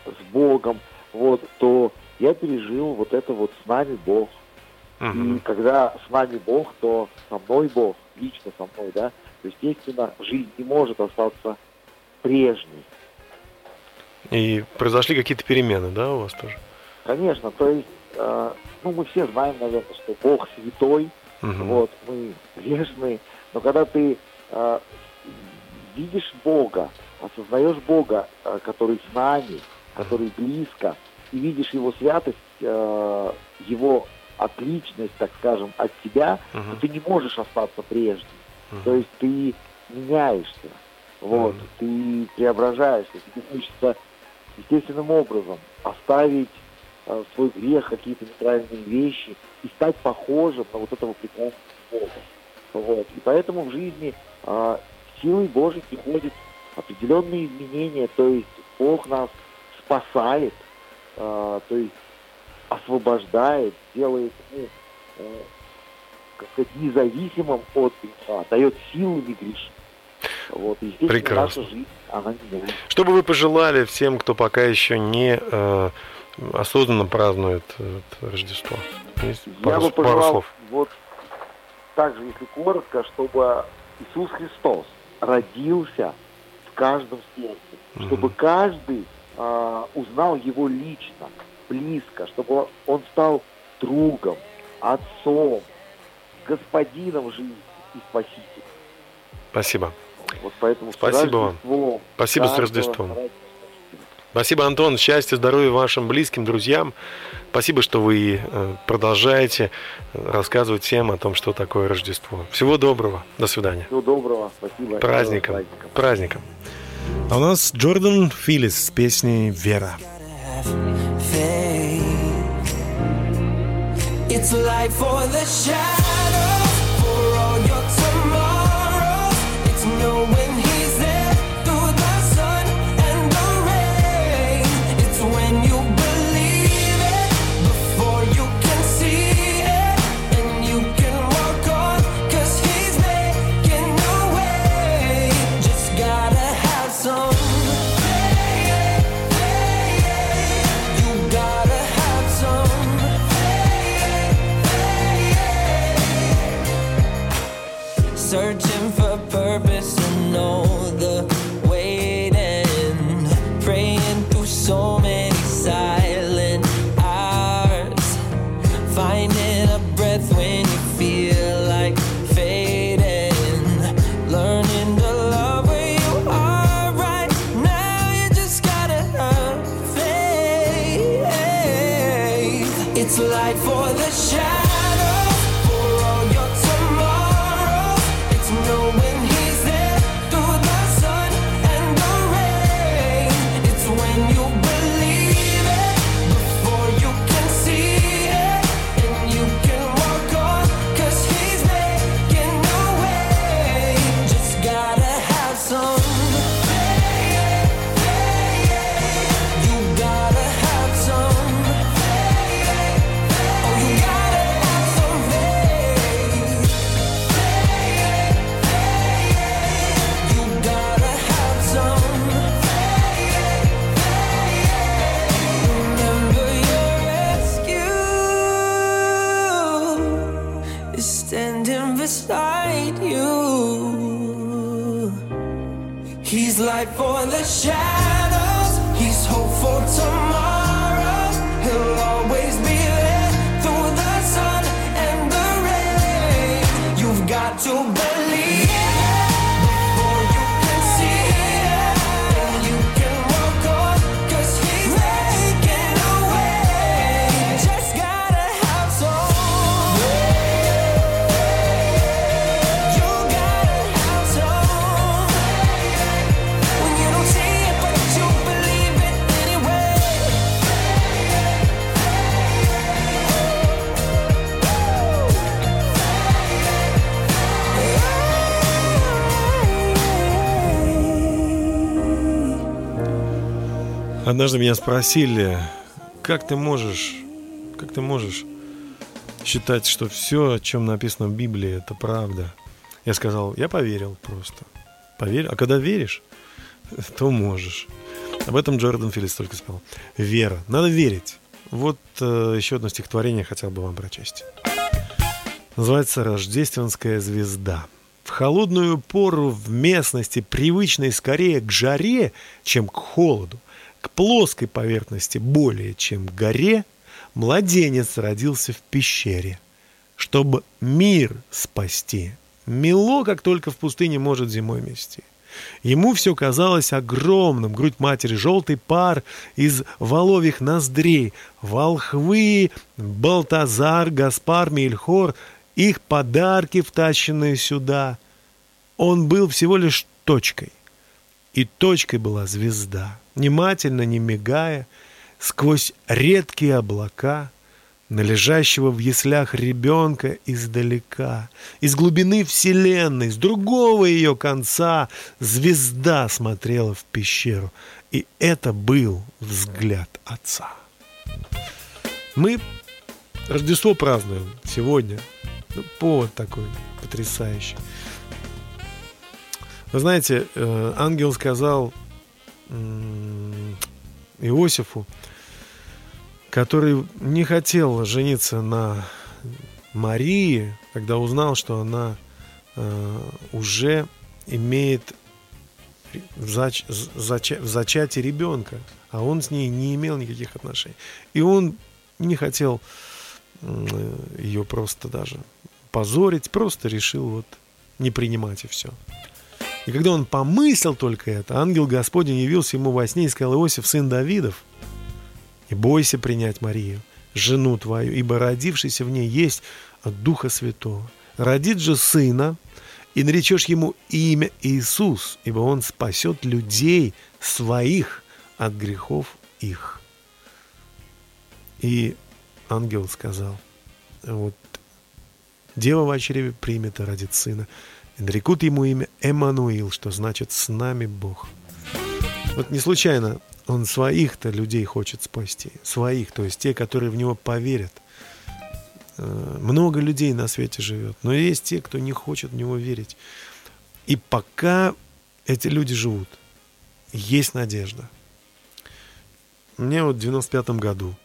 с 0.06 0.34
Богом, 0.34 0.80
вот, 1.12 1.42
то 1.60 1.92
я 2.20 2.34
пережил 2.34 2.94
вот 2.94 3.14
это 3.14 3.34
вот 3.34 3.52
с 3.64 3.68
нами 3.68 3.98
Бог. 4.06 4.30
И 5.12 5.40
когда 5.40 5.94
с 6.08 6.10
нами 6.10 6.40
Бог, 6.46 6.74
то 6.80 7.10
со 7.30 7.38
мной 7.40 7.68
Бог, 7.74 7.96
лично 8.16 8.52
со 8.58 8.68
мной, 8.76 8.92
да, 8.96 9.12
то 9.42 9.48
естественно, 9.48 10.14
жизнь 10.20 10.50
не 10.58 10.64
может 10.64 11.00
остаться 11.00 11.58
прежней. 12.22 12.84
И 14.32 14.64
произошли 14.78 15.16
какие-то 15.16 15.44
перемены, 15.44 15.92
да, 15.92 16.12
у 16.14 16.20
вас 16.20 16.34
тоже? 16.34 16.58
Конечно, 17.04 17.52
то 17.52 17.68
есть, 17.70 17.88
э, 18.16 18.52
ну, 18.84 18.92
мы 18.94 19.04
все 19.06 19.28
знаем, 19.28 19.56
наверное, 19.60 19.94
что 19.94 20.16
Бог 20.24 20.48
святой, 20.56 21.10
Мгм. 21.42 21.68
вот, 21.68 21.92
мы 22.08 22.34
грешные, 22.56 23.20
но 23.54 23.60
когда 23.60 23.84
ты 23.84 24.18
э, 24.52 24.80
видишь 25.98 26.34
Бога, 26.46 26.90
осознаешь 27.22 27.78
Бога, 27.86 28.30
э, 28.46 28.60
который 28.64 29.02
с 29.12 29.14
нами, 29.16 29.60
который 29.96 30.32
близко, 30.38 30.96
и 31.34 31.38
видишь 31.40 31.72
Его 31.72 31.92
святость, 32.00 32.38
э, 32.62 33.32
Его 33.68 34.08
отличность, 34.38 35.14
так 35.18 35.32
скажем, 35.40 35.74
от 35.78 35.92
тебя, 36.04 36.40
то 36.72 36.76
ты 36.82 36.90
не 36.90 37.02
можешь 37.06 37.38
остаться 37.38 37.82
прежним. 37.82 38.28
То 38.84 38.96
есть 38.96 39.10
ты 39.20 39.54
меняешься, 39.90 40.70
вот, 41.22 41.56
ты 41.80 42.28
преображаешься, 42.36 43.14
тебе 43.14 43.44
хочется 43.52 43.96
естественным 44.58 45.12
образом 45.12 45.58
оставить 45.84 46.50
э, 47.06 47.24
свой 47.36 47.50
грех, 47.56 47.90
какие-то 47.90 48.26
неправильные 48.26 48.84
вещи 48.84 49.36
и 49.64 49.68
стать 49.68 49.96
похожим 49.98 50.66
на 50.74 50.80
вот 50.80 50.92
этого 50.92 51.14
прекрасного 51.14 51.54
Бога. 51.92 52.12
Вот. 52.74 53.08
И 53.16 53.20
поэтому 53.24 53.64
в 53.64 53.72
жизни 53.72 54.14
э, 54.44 54.78
силой 55.22 55.48
Божьей 55.48 55.84
приходят 55.90 56.34
определенные 56.76 57.46
изменения, 57.46 58.08
то 58.16 58.28
есть 58.28 58.48
Бог 58.80 59.08
нас 59.08 59.30
спасает, 59.80 60.54
э, 61.18 61.60
то 61.68 61.76
есть 61.76 61.92
освобождает, 62.76 63.74
делает 63.96 64.32
ну, 64.52 64.68
э, 65.18 65.36
как 66.38 66.48
сказать, 66.54 66.76
независимым 66.76 67.62
от 67.76 67.94
греха, 68.02 68.46
дает 68.50 68.76
силу 68.92 69.16
не 69.16 69.34
грешить. 69.34 69.72
Вот, 70.50 70.78
Прекрасно. 70.80 71.64
жизнь, 71.64 71.86
она 72.12 72.34
меняется. 72.52 72.76
Что 72.88 73.04
бы 73.04 73.14
вы 73.14 73.24
пожелали 73.24 73.86
всем, 73.86 74.18
кто 74.20 74.36
пока 74.36 74.62
еще 74.62 74.98
не 74.98 75.38
э, 75.40 75.90
осознанно 76.54 77.06
празднует 77.06 77.64
э, 77.80 78.00
Рождество? 78.22 78.78
Есть 79.22 79.44
Я 79.46 79.54
пару, 79.64 79.82
бы 79.82 79.92
пару 79.92 80.08
пожелал, 80.08 80.32
слов. 80.32 80.54
вот 80.70 80.90
так 81.96 82.16
же, 82.16 82.24
если 82.24 82.46
коротко, 82.56 83.04
чтобы 83.04 83.66
Иисус 84.00 84.30
Христос 84.32 84.86
родился 85.20 86.14
в 86.72 86.74
каждом 86.74 87.20
сердце, 87.36 88.06
чтобы 88.08 88.30
каждый 88.30 89.06
а, 89.38 89.88
узнал 89.94 90.36
его 90.36 90.68
лично, 90.68 91.30
близко, 91.74 92.28
чтобы 92.28 92.68
он 92.88 93.02
стал 93.12 93.42
другом, 93.82 94.38
отцом, 94.80 95.62
господином 96.48 97.32
жизни 97.32 97.56
и 97.96 97.98
спасителем. 98.10 98.64
Спасибо. 99.52 99.92
Вот 100.42 100.54
поэтому 100.60 100.92
Спасибо 100.94 101.56
вам. 101.64 102.02
Спасибо 102.16 102.46
с 102.46 102.58
Рождеством. 102.58 103.18
Спасибо, 104.32 104.66
Антон. 104.66 104.98
Счастья, 104.98 105.36
здоровья 105.36 105.70
вашим 105.70 106.08
близким, 106.08 106.44
друзьям. 106.44 106.94
Спасибо, 107.52 107.84
что 107.84 108.02
вы 108.02 108.42
э, 108.42 108.76
продолжаете 108.88 109.70
э, 110.14 110.32
рассказывать 110.32 110.84
всем 110.84 111.12
о 111.12 111.18
том, 111.18 111.36
что 111.36 111.54
такое 111.54 111.88
Рождество. 111.88 112.44
Всего 112.50 112.80
доброго. 112.80 113.24
До 113.38 113.46
свидания. 113.46 113.86
Всего 113.86 114.02
доброго. 114.02 114.52
Спасибо. 114.58 114.98
Праздником. 114.98 115.68
Праздником. 115.94 116.42
А 117.30 117.38
у 117.38 117.40
нас 117.40 117.72
Джордан 117.76 118.32
Филлис 118.32 118.88
с 118.88 118.90
песней 118.90 119.52
«Вера». 119.52 119.98
It's 124.36 124.52
light 124.52 124.92
for 124.92 125.28
the 125.28 125.46
shadow, 125.46 126.13
Однажды 284.34 284.58
меня 284.58 284.74
спросили, 284.74 285.60
как 286.24 286.48
ты 286.48 286.56
можешь, 286.56 287.14
как 287.78 287.94
ты 287.94 288.02
можешь 288.02 288.44
считать, 289.46 289.86
что 289.86 290.10
все, 290.10 290.54
о 290.54 290.60
чем 290.60 290.88
написано 290.88 291.30
в 291.30 291.34
Библии, 291.34 291.78
это 291.78 291.94
правда. 291.94 292.52
Я 293.06 293.14
сказал, 293.14 293.54
я 293.58 293.70
поверил 293.70 294.18
просто. 294.24 294.64
Поверь. 295.20 295.46
А 295.46 295.56
когда 295.56 295.78
веришь, 295.78 296.24
то 297.18 297.30
можешь. 297.30 297.86
Об 298.48 298.56
этом 298.56 298.78
Джордан 298.78 299.12
Филлис 299.12 299.36
только 299.36 299.56
сказал. 299.56 299.84
Вера. 300.18 300.58
Надо 300.68 300.88
верить. 300.88 301.38
Вот 301.70 302.00
э, 302.20 302.56
еще 302.58 302.78
одно 302.78 302.90
стихотворение 302.90 303.44
хотел 303.44 303.70
бы 303.70 303.84
вам 303.84 303.96
прочесть. 303.96 304.46
Называется 305.76 306.24
«Рождественская 306.24 307.20
звезда». 307.20 307.86
В 308.24 308.32
холодную 308.32 308.98
пору 308.98 309.50
в 309.52 309.70
местности, 309.70 310.42
привычной 310.42 311.12
скорее 311.12 311.62
к 311.62 311.70
жаре, 311.70 312.32
чем 312.64 312.88
к 312.88 312.96
холоду, 312.96 313.60
к 314.04 314.10
плоской 314.10 314.68
поверхности 314.68 315.38
более, 315.38 315.94
чем 315.94 316.28
к 316.28 316.36
горе, 316.36 316.84
младенец 317.36 318.18
родился 318.18 318.74
в 318.74 318.82
пещере, 318.92 319.60
чтобы 320.18 320.64
мир 320.82 321.38
спасти. 321.50 322.34
Мело, 322.66 323.24
как 323.24 323.42
только 323.42 323.72
в 323.72 323.78
пустыне 323.78 324.20
может 324.20 324.50
зимой 324.50 324.82
мести. 324.82 325.24
Ему 325.84 326.14
все 326.16 326.36
казалось 326.36 326.92
огромным, 326.92 327.72
грудь 327.72 327.94
матери, 328.00 328.36
желтый 328.36 328.76
пар 328.76 329.24
из 329.56 329.84
воловьих 330.00 330.60
ноздрей, 330.60 331.32
волхвы, 331.62 332.72
Балтазар, 332.98 334.10
Гаспар, 334.10 334.70
Мельхор, 334.70 335.34
их 335.78 336.02
подарки, 336.02 336.82
втащенные 336.82 337.56
сюда. 337.56 338.18
Он 338.98 339.30
был 339.30 339.48
всего 339.48 339.78
лишь 339.78 340.06
точкой, 340.26 340.74
и 341.54 341.64
точкой 341.64 342.20
была 342.20 342.48
звезда, 342.48 343.18
внимательно, 343.36 344.04
не 344.04 344.20
мигая, 344.20 344.88
сквозь 345.40 345.94
редкие 346.08 346.76
облака, 346.76 347.52
на 348.10 348.22
лежащего 348.22 348.92
в 348.92 349.00
яслях 349.00 349.56
ребенка 349.56 350.38
издалека, 350.46 351.50
из 351.82 351.96
глубины 351.96 352.44
вселенной, 352.44 353.32
с 353.32 353.38
другого 353.38 354.06
ее 354.06 354.36
конца, 354.36 355.10
звезда 355.40 356.30
смотрела 356.30 356.94
в 356.94 357.04
пещеру, 357.06 357.72
и 358.12 358.28
это 358.40 358.72
был 358.72 359.24
взгляд 359.40 360.10
отца. 360.26 360.74
Мы 362.36 362.60
Рождество 363.50 363.94
празднуем 363.94 364.50
сегодня. 364.64 365.20
Ну, 365.76 365.84
повод 366.00 366.34
такой 366.34 366.64
потрясающий. 367.02 367.76
Вы 369.92 370.00
знаете, 370.00 370.48
э, 370.56 370.94
ангел 370.98 371.34
сказал 371.34 371.94
Иосифу, 374.40 375.06
который 376.50 377.06
не 377.20 377.44
хотел 377.44 378.06
жениться 378.06 378.62
на 378.62 379.06
Марии, 379.94 380.78
когда 380.94 381.18
узнал, 381.18 381.56
что 381.56 381.80
она 381.80 382.16
э, 382.76 383.20
уже 383.52 384.08
имеет 384.48 385.14
в, 386.36 386.50
зач, 386.50 386.86
зача, 386.88 387.60
в 387.60 387.68
зачатии 387.68 388.20
ребенка, 388.20 388.80
а 389.12 389.22
он 389.22 389.42
с 389.42 389.52
ней 389.52 389.70
не 389.70 389.96
имел 389.96 390.18
никаких 390.18 390.56
отношений. 390.56 390.96
И 391.34 391.42
он 391.42 391.78
не 392.20 392.36
хотел 392.36 392.82
ее 394.38 394.64
просто 394.66 395.08
даже 395.08 395.40
позорить, 395.92 396.52
просто 396.52 396.88
решил 396.90 397.30
вот 397.30 397.46
не 398.00 398.12
принимать 398.12 398.64
и 398.66 398.68
все. 398.68 398.90
И 399.86 399.92
когда 399.92 400.12
он 400.12 400.26
помыслил 400.26 400.96
только 400.96 401.32
это, 401.32 401.58
ангел 401.58 401.88
Господень 401.88 402.38
явился 402.38 402.78
ему 402.78 402.92
во 402.92 403.06
сне 403.08 403.26
и 403.26 403.30
сказал, 403.30 403.56
Иосиф, 403.56 403.86
сын 403.86 404.08
Давидов, 404.08 404.64
не 405.70 405.76
бойся 405.76 406.18
принять 406.18 406.62
Марию, 406.62 407.02
жену 407.34 407.78
твою, 407.78 408.14
ибо 408.14 408.40
родившийся 408.40 409.04
в 409.04 409.10
ней 409.10 409.28
есть 409.28 409.62
от 410.04 410.24
Духа 410.24 410.50
Святого. 410.50 411.10
Родит 411.38 411.80
же 411.80 411.98
сына, 411.98 412.56
и 413.16 413.24
наречешь 413.24 413.66
ему 413.66 413.96
имя 414.10 414.50
Иисус, 414.62 415.38
ибо 415.44 415.60
он 415.60 415.82
спасет 415.82 416.46
людей 416.46 417.14
своих 417.40 418.24
от 418.58 418.74
грехов 418.74 419.38
их. 419.60 420.02
И 421.80 422.16
ангел 422.70 423.08
сказал, 423.08 423.58
вот, 424.24 424.56
дева 425.76 426.06
в 426.06 426.20
чреве 426.20 426.54
примет 426.54 427.00
и 427.00 427.04
родит 427.04 427.34
сына, 427.34 427.68
нарекут 428.18 428.64
ему 428.64 428.86
имя 428.86 429.08
Эммануил, 429.22 429.92
что 429.92 430.12
значит 430.12 430.52
«с 430.52 430.70
нами 430.70 431.06
Бог». 431.06 431.48
Вот 432.56 432.70
не 432.70 432.80
случайно 432.80 433.40
он 433.66 433.86
своих-то 433.86 434.50
людей 434.50 434.84
хочет 434.84 435.24
спасти. 435.24 435.72
Своих, 435.84 436.32
то 436.32 436.44
есть 436.44 436.60
те, 436.60 436.74
которые 436.74 437.10
в 437.10 437.16
него 437.16 437.36
поверят. 437.36 437.94
Э, 439.18 439.58
Много 439.60 440.00
людей 440.00 440.34
на 440.34 440.48
свете 440.48 440.82
живет, 440.82 441.18
но 441.24 441.34
есть 441.34 441.64
те, 441.64 441.82
кто 441.82 442.00
не 442.00 442.12
хочет 442.12 442.52
в 442.52 442.56
него 442.56 442.76
верить. 442.76 443.18
И 444.06 444.16
пока 444.16 444.94
эти 445.46 445.68
люди 445.68 445.96
живут, 445.96 446.28
есть 447.12 447.54
надежда. 447.54 448.10
Мне 449.78 450.04
вот 450.04 450.18
в 450.18 450.20
95 450.20 450.70
году 450.72 451.16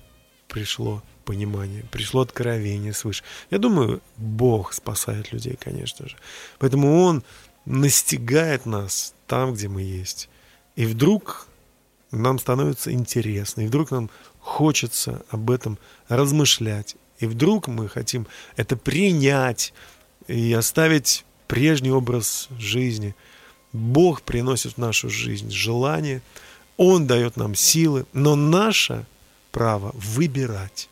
пришло 0.49 1.03
понимание, 1.29 1.85
пришло 1.91 2.23
откровение 2.23 2.95
свыше. 2.95 3.23
Я 3.51 3.59
думаю, 3.59 4.01
Бог 4.17 4.73
спасает 4.73 5.31
людей, 5.31 5.59
конечно 5.61 6.09
же. 6.09 6.17
Поэтому 6.59 7.03
Он 7.03 7.23
настигает 7.67 8.65
нас 8.65 9.13
там, 9.27 9.53
где 9.53 9.69
мы 9.69 9.83
есть. 9.83 10.31
И 10.75 10.87
вдруг 10.87 11.47
нам 12.13 12.39
становится 12.39 12.93
интересно, 12.93 13.61
и 13.61 13.67
вдруг 13.67 13.91
нам 13.91 14.09
хочется 14.41 15.23
об 15.29 15.51
этом 15.51 15.77
размышлять. 16.09 16.97
И 17.19 17.27
вдруг 17.27 17.69
мы 17.69 17.91
хотим 17.91 18.27
это 18.57 18.79
принять 18.79 19.75
и 20.29 20.55
оставить 20.55 21.27
прежний 21.47 21.91
образ 21.91 22.49
жизни. 22.59 23.15
Бог 23.75 24.23
приносит 24.23 24.73
в 24.73 24.79
нашу 24.79 25.11
жизнь 25.11 25.51
желание, 25.51 26.23
Он 26.79 27.07
дает 27.07 27.37
нам 27.37 27.55
силы, 27.55 28.07
но 28.15 28.35
наше 28.35 29.05
право 29.53 29.91
выбирать. 29.95 30.89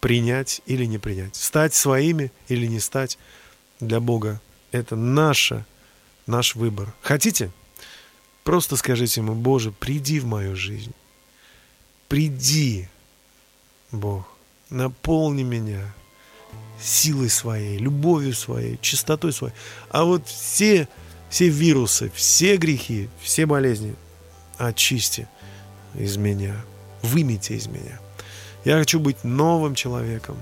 Принять 0.00 0.62
или 0.66 0.84
не 0.84 0.98
принять. 0.98 1.36
Стать 1.36 1.74
своими 1.74 2.32
или 2.48 2.66
не 2.66 2.80
стать 2.80 3.18
для 3.80 4.00
Бога. 4.00 4.40
Это 4.72 4.96
наше, 4.96 5.64
наш 6.26 6.54
выбор. 6.54 6.92
Хотите? 7.00 7.50
Просто 8.44 8.76
скажите 8.76 9.20
ему, 9.20 9.34
Боже, 9.34 9.72
приди 9.72 10.20
в 10.20 10.26
мою 10.26 10.54
жизнь. 10.54 10.92
Приди, 12.08 12.88
Бог, 13.90 14.28
наполни 14.70 15.42
меня 15.42 15.92
силой 16.80 17.30
своей, 17.30 17.78
любовью 17.78 18.34
своей, 18.34 18.78
чистотой 18.80 19.32
своей. 19.32 19.54
А 19.88 20.04
вот 20.04 20.28
все, 20.28 20.88
все 21.28 21.48
вирусы, 21.48 22.10
все 22.14 22.56
грехи, 22.56 23.08
все 23.20 23.46
болезни 23.46 23.96
очисти 24.58 25.28
из 25.94 26.16
меня, 26.16 26.54
вымите 27.02 27.56
из 27.56 27.66
меня. 27.66 27.98
Я 28.66 28.78
хочу 28.78 28.98
быть 28.98 29.22
новым 29.22 29.76
человеком. 29.76 30.36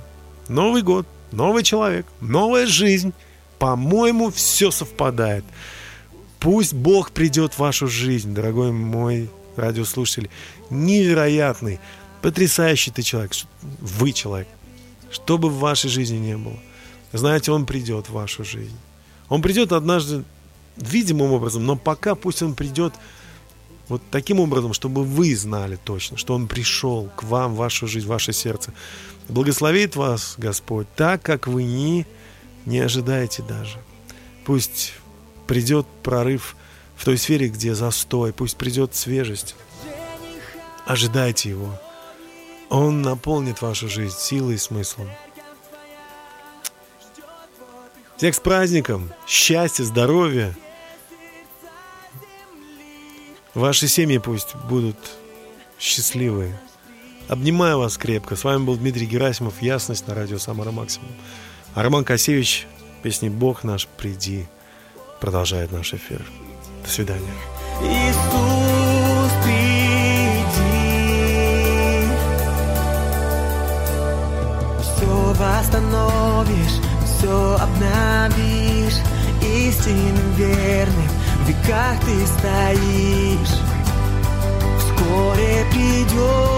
Новый 0.49 0.81
год, 0.81 1.07
новый 1.31 1.63
человек, 1.63 2.07
новая 2.23 2.65
жизнь. 2.65 3.13
По-моему, 3.59 4.31
все 4.31 4.71
совпадает. 4.71 5.45
Пусть 6.41 6.73
Бог 6.73 7.11
придет 7.11 7.53
в 7.53 7.59
вашу 7.59 7.87
жизнь, 7.87 8.33
дорогой 8.33 8.73
мой 8.73 9.29
радиослушатель. 9.57 10.31
Невероятный, 10.71 11.81
потрясающий 12.23 12.93
ты 12.93 13.03
человек. 13.03 13.33
Вы 13.61 14.13
человек. 14.13 14.49
Что 15.11 15.37
бы 15.37 15.51
в 15.51 15.59
вашей 15.59 15.91
жизни 15.91 16.17
не 16.17 16.39
было. 16.39 16.59
Знаете, 17.13 17.53
Он 17.53 17.67
придет 17.67 18.07
в 18.07 18.15
вашу 18.15 18.43
жизнь. 18.43 18.79
Он 19.29 19.43
придет 19.43 19.71
однажды 19.71 20.25
видимым 20.79 21.33
образом, 21.33 21.67
но 21.67 21.77
пока 21.77 22.15
пусть 22.15 22.41
Он 22.43 22.55
придет 22.55 22.95
вот 23.89 24.03
таким 24.11 24.41
образом, 24.41 24.73
чтобы 24.73 25.05
вы 25.05 25.35
знали 25.37 25.79
точно, 25.83 26.17
что 26.17 26.35
Он 26.35 26.49
пришел 26.49 27.11
к 27.17 27.23
вам, 27.23 27.55
в 27.55 27.59
вашу 27.59 27.87
жизнь, 27.87 28.07
в 28.07 28.11
ваше 28.11 28.33
сердце. 28.33 28.73
Благословит 29.29 29.97
вас 29.97 30.35
Господь 30.39 30.87
так, 30.97 31.23
как 31.23 31.47
вы 31.47 31.65
не, 31.65 32.07
не 32.67 32.81
ожидаете 32.81 33.43
даже. 33.43 33.79
Пусть 34.45 34.95
придет 35.47 35.87
прорыв 36.03 36.57
в 36.97 37.05
той 37.05 37.19
сфере, 37.19 37.49
где 37.49 37.75
застой, 37.75 38.33
пусть 38.33 38.57
придет 38.57 38.95
свежесть. 38.95 39.55
Ожидайте 40.87 41.51
Его. 41.51 41.79
Он 42.71 43.03
наполнит 43.03 43.63
вашу 43.63 43.89
жизнь 43.89 44.17
силой 44.19 44.55
и 44.55 44.59
смыслом. 44.59 45.09
Всех 48.17 48.35
с 48.35 48.41
праздником! 48.41 49.13
Счастья, 49.27 49.85
здоровья! 49.85 50.55
Ваши 53.55 53.87
семьи 53.87 54.19
пусть 54.19 54.57
будут 54.69 54.97
счастливые. 55.79 56.59
Обнимаю 57.29 57.79
вас 57.79 57.97
крепко. 57.97 58.35
С 58.35 58.43
вами 58.43 58.65
был 58.65 58.77
Дмитрий 58.77 59.07
Герасимов. 59.07 59.63
Ясность 59.63 60.09
на 60.09 60.15
радио 60.15 60.39
Самара 60.39 60.73
Максимум. 60.73 61.11
А 61.75 61.83
Роман 61.83 62.05
Косевич, 62.05 62.67
песни 63.03 63.29
«Бог 63.29 63.63
наш, 63.63 63.87
приди» 63.87 64.47
продолжает 65.21 65.71
наш 65.71 65.95
эфир. 65.95 66.21
До 66.85 66.91
свидания. 66.91 67.33
Иисус, 67.81 69.33
приди. 69.45 69.65
Все 74.83 75.35
восстановишь, 75.35 76.81
все 77.07 77.57
обновишь, 77.61 78.99
истинным 79.41 80.35
верным 80.35 81.24
веках 81.49 82.01
ты 82.01 82.27
стоишь. 82.27 83.61
Вскоре 84.79 85.67
придет 85.71 86.54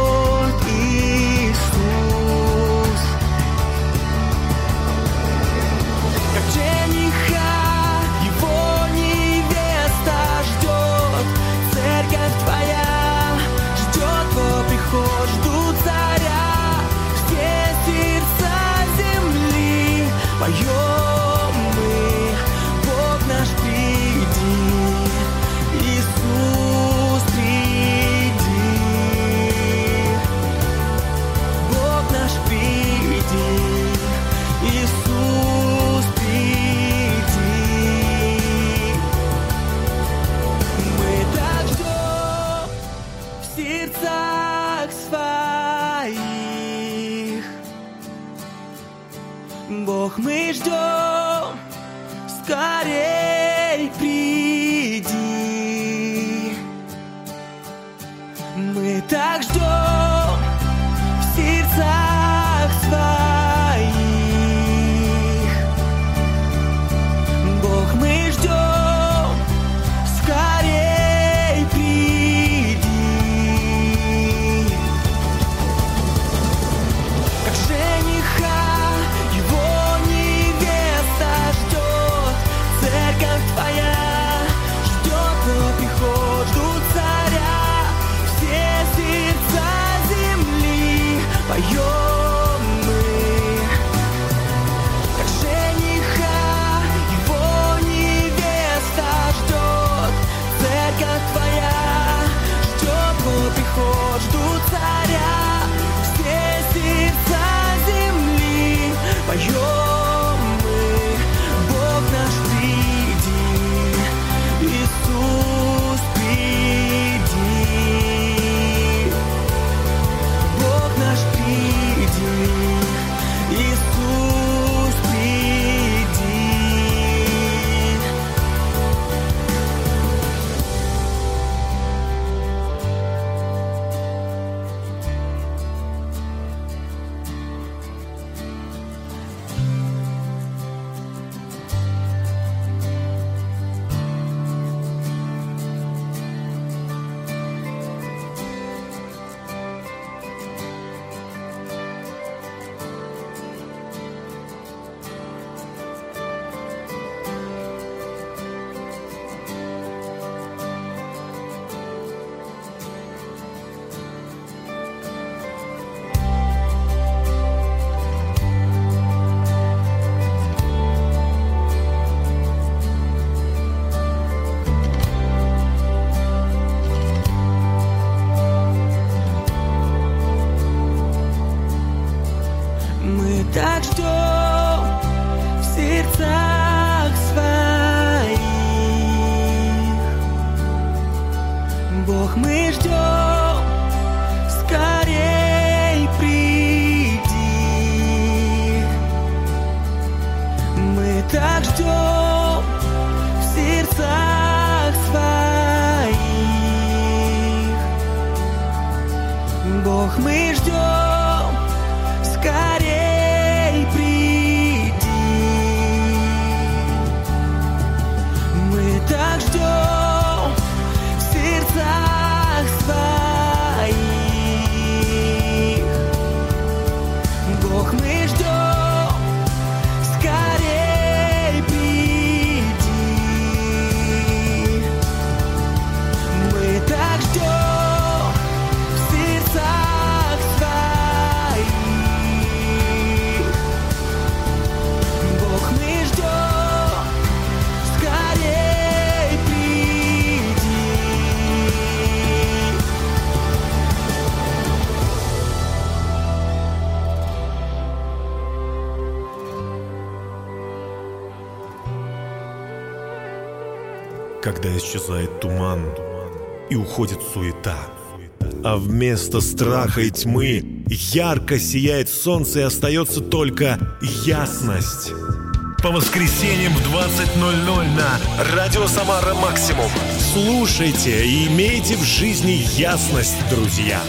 мы 50.19 50.53
ждем, 50.53 51.06
исчезает 264.87 265.41
туман 265.41 265.85
и 266.71 266.77
уходит 266.77 267.19
суета, 267.35 267.77
а 268.65 268.77
вместо 268.77 269.41
страха 269.41 270.01
и 270.01 270.11
тьмы 270.11 270.85
ярко 270.89 271.59
сияет 271.59 272.09
солнце 272.09 272.61
и 272.61 272.63
остается 272.63 273.21
только 273.21 273.79
ясность. 274.25 275.13
По 275.83 275.91
воскресеньям 275.91 276.73
в 276.73 276.95
20.00 276.95 277.97
на 277.97 278.55
Радио 278.57 278.87
Самара 278.87 279.35
Максимум. 279.35 279.91
Слушайте 280.33 281.27
и 281.27 281.49
имейте 281.49 281.97
в 281.97 282.03
жизни 282.03 282.65
ясность, 282.77 283.37
друзья. 283.51 284.01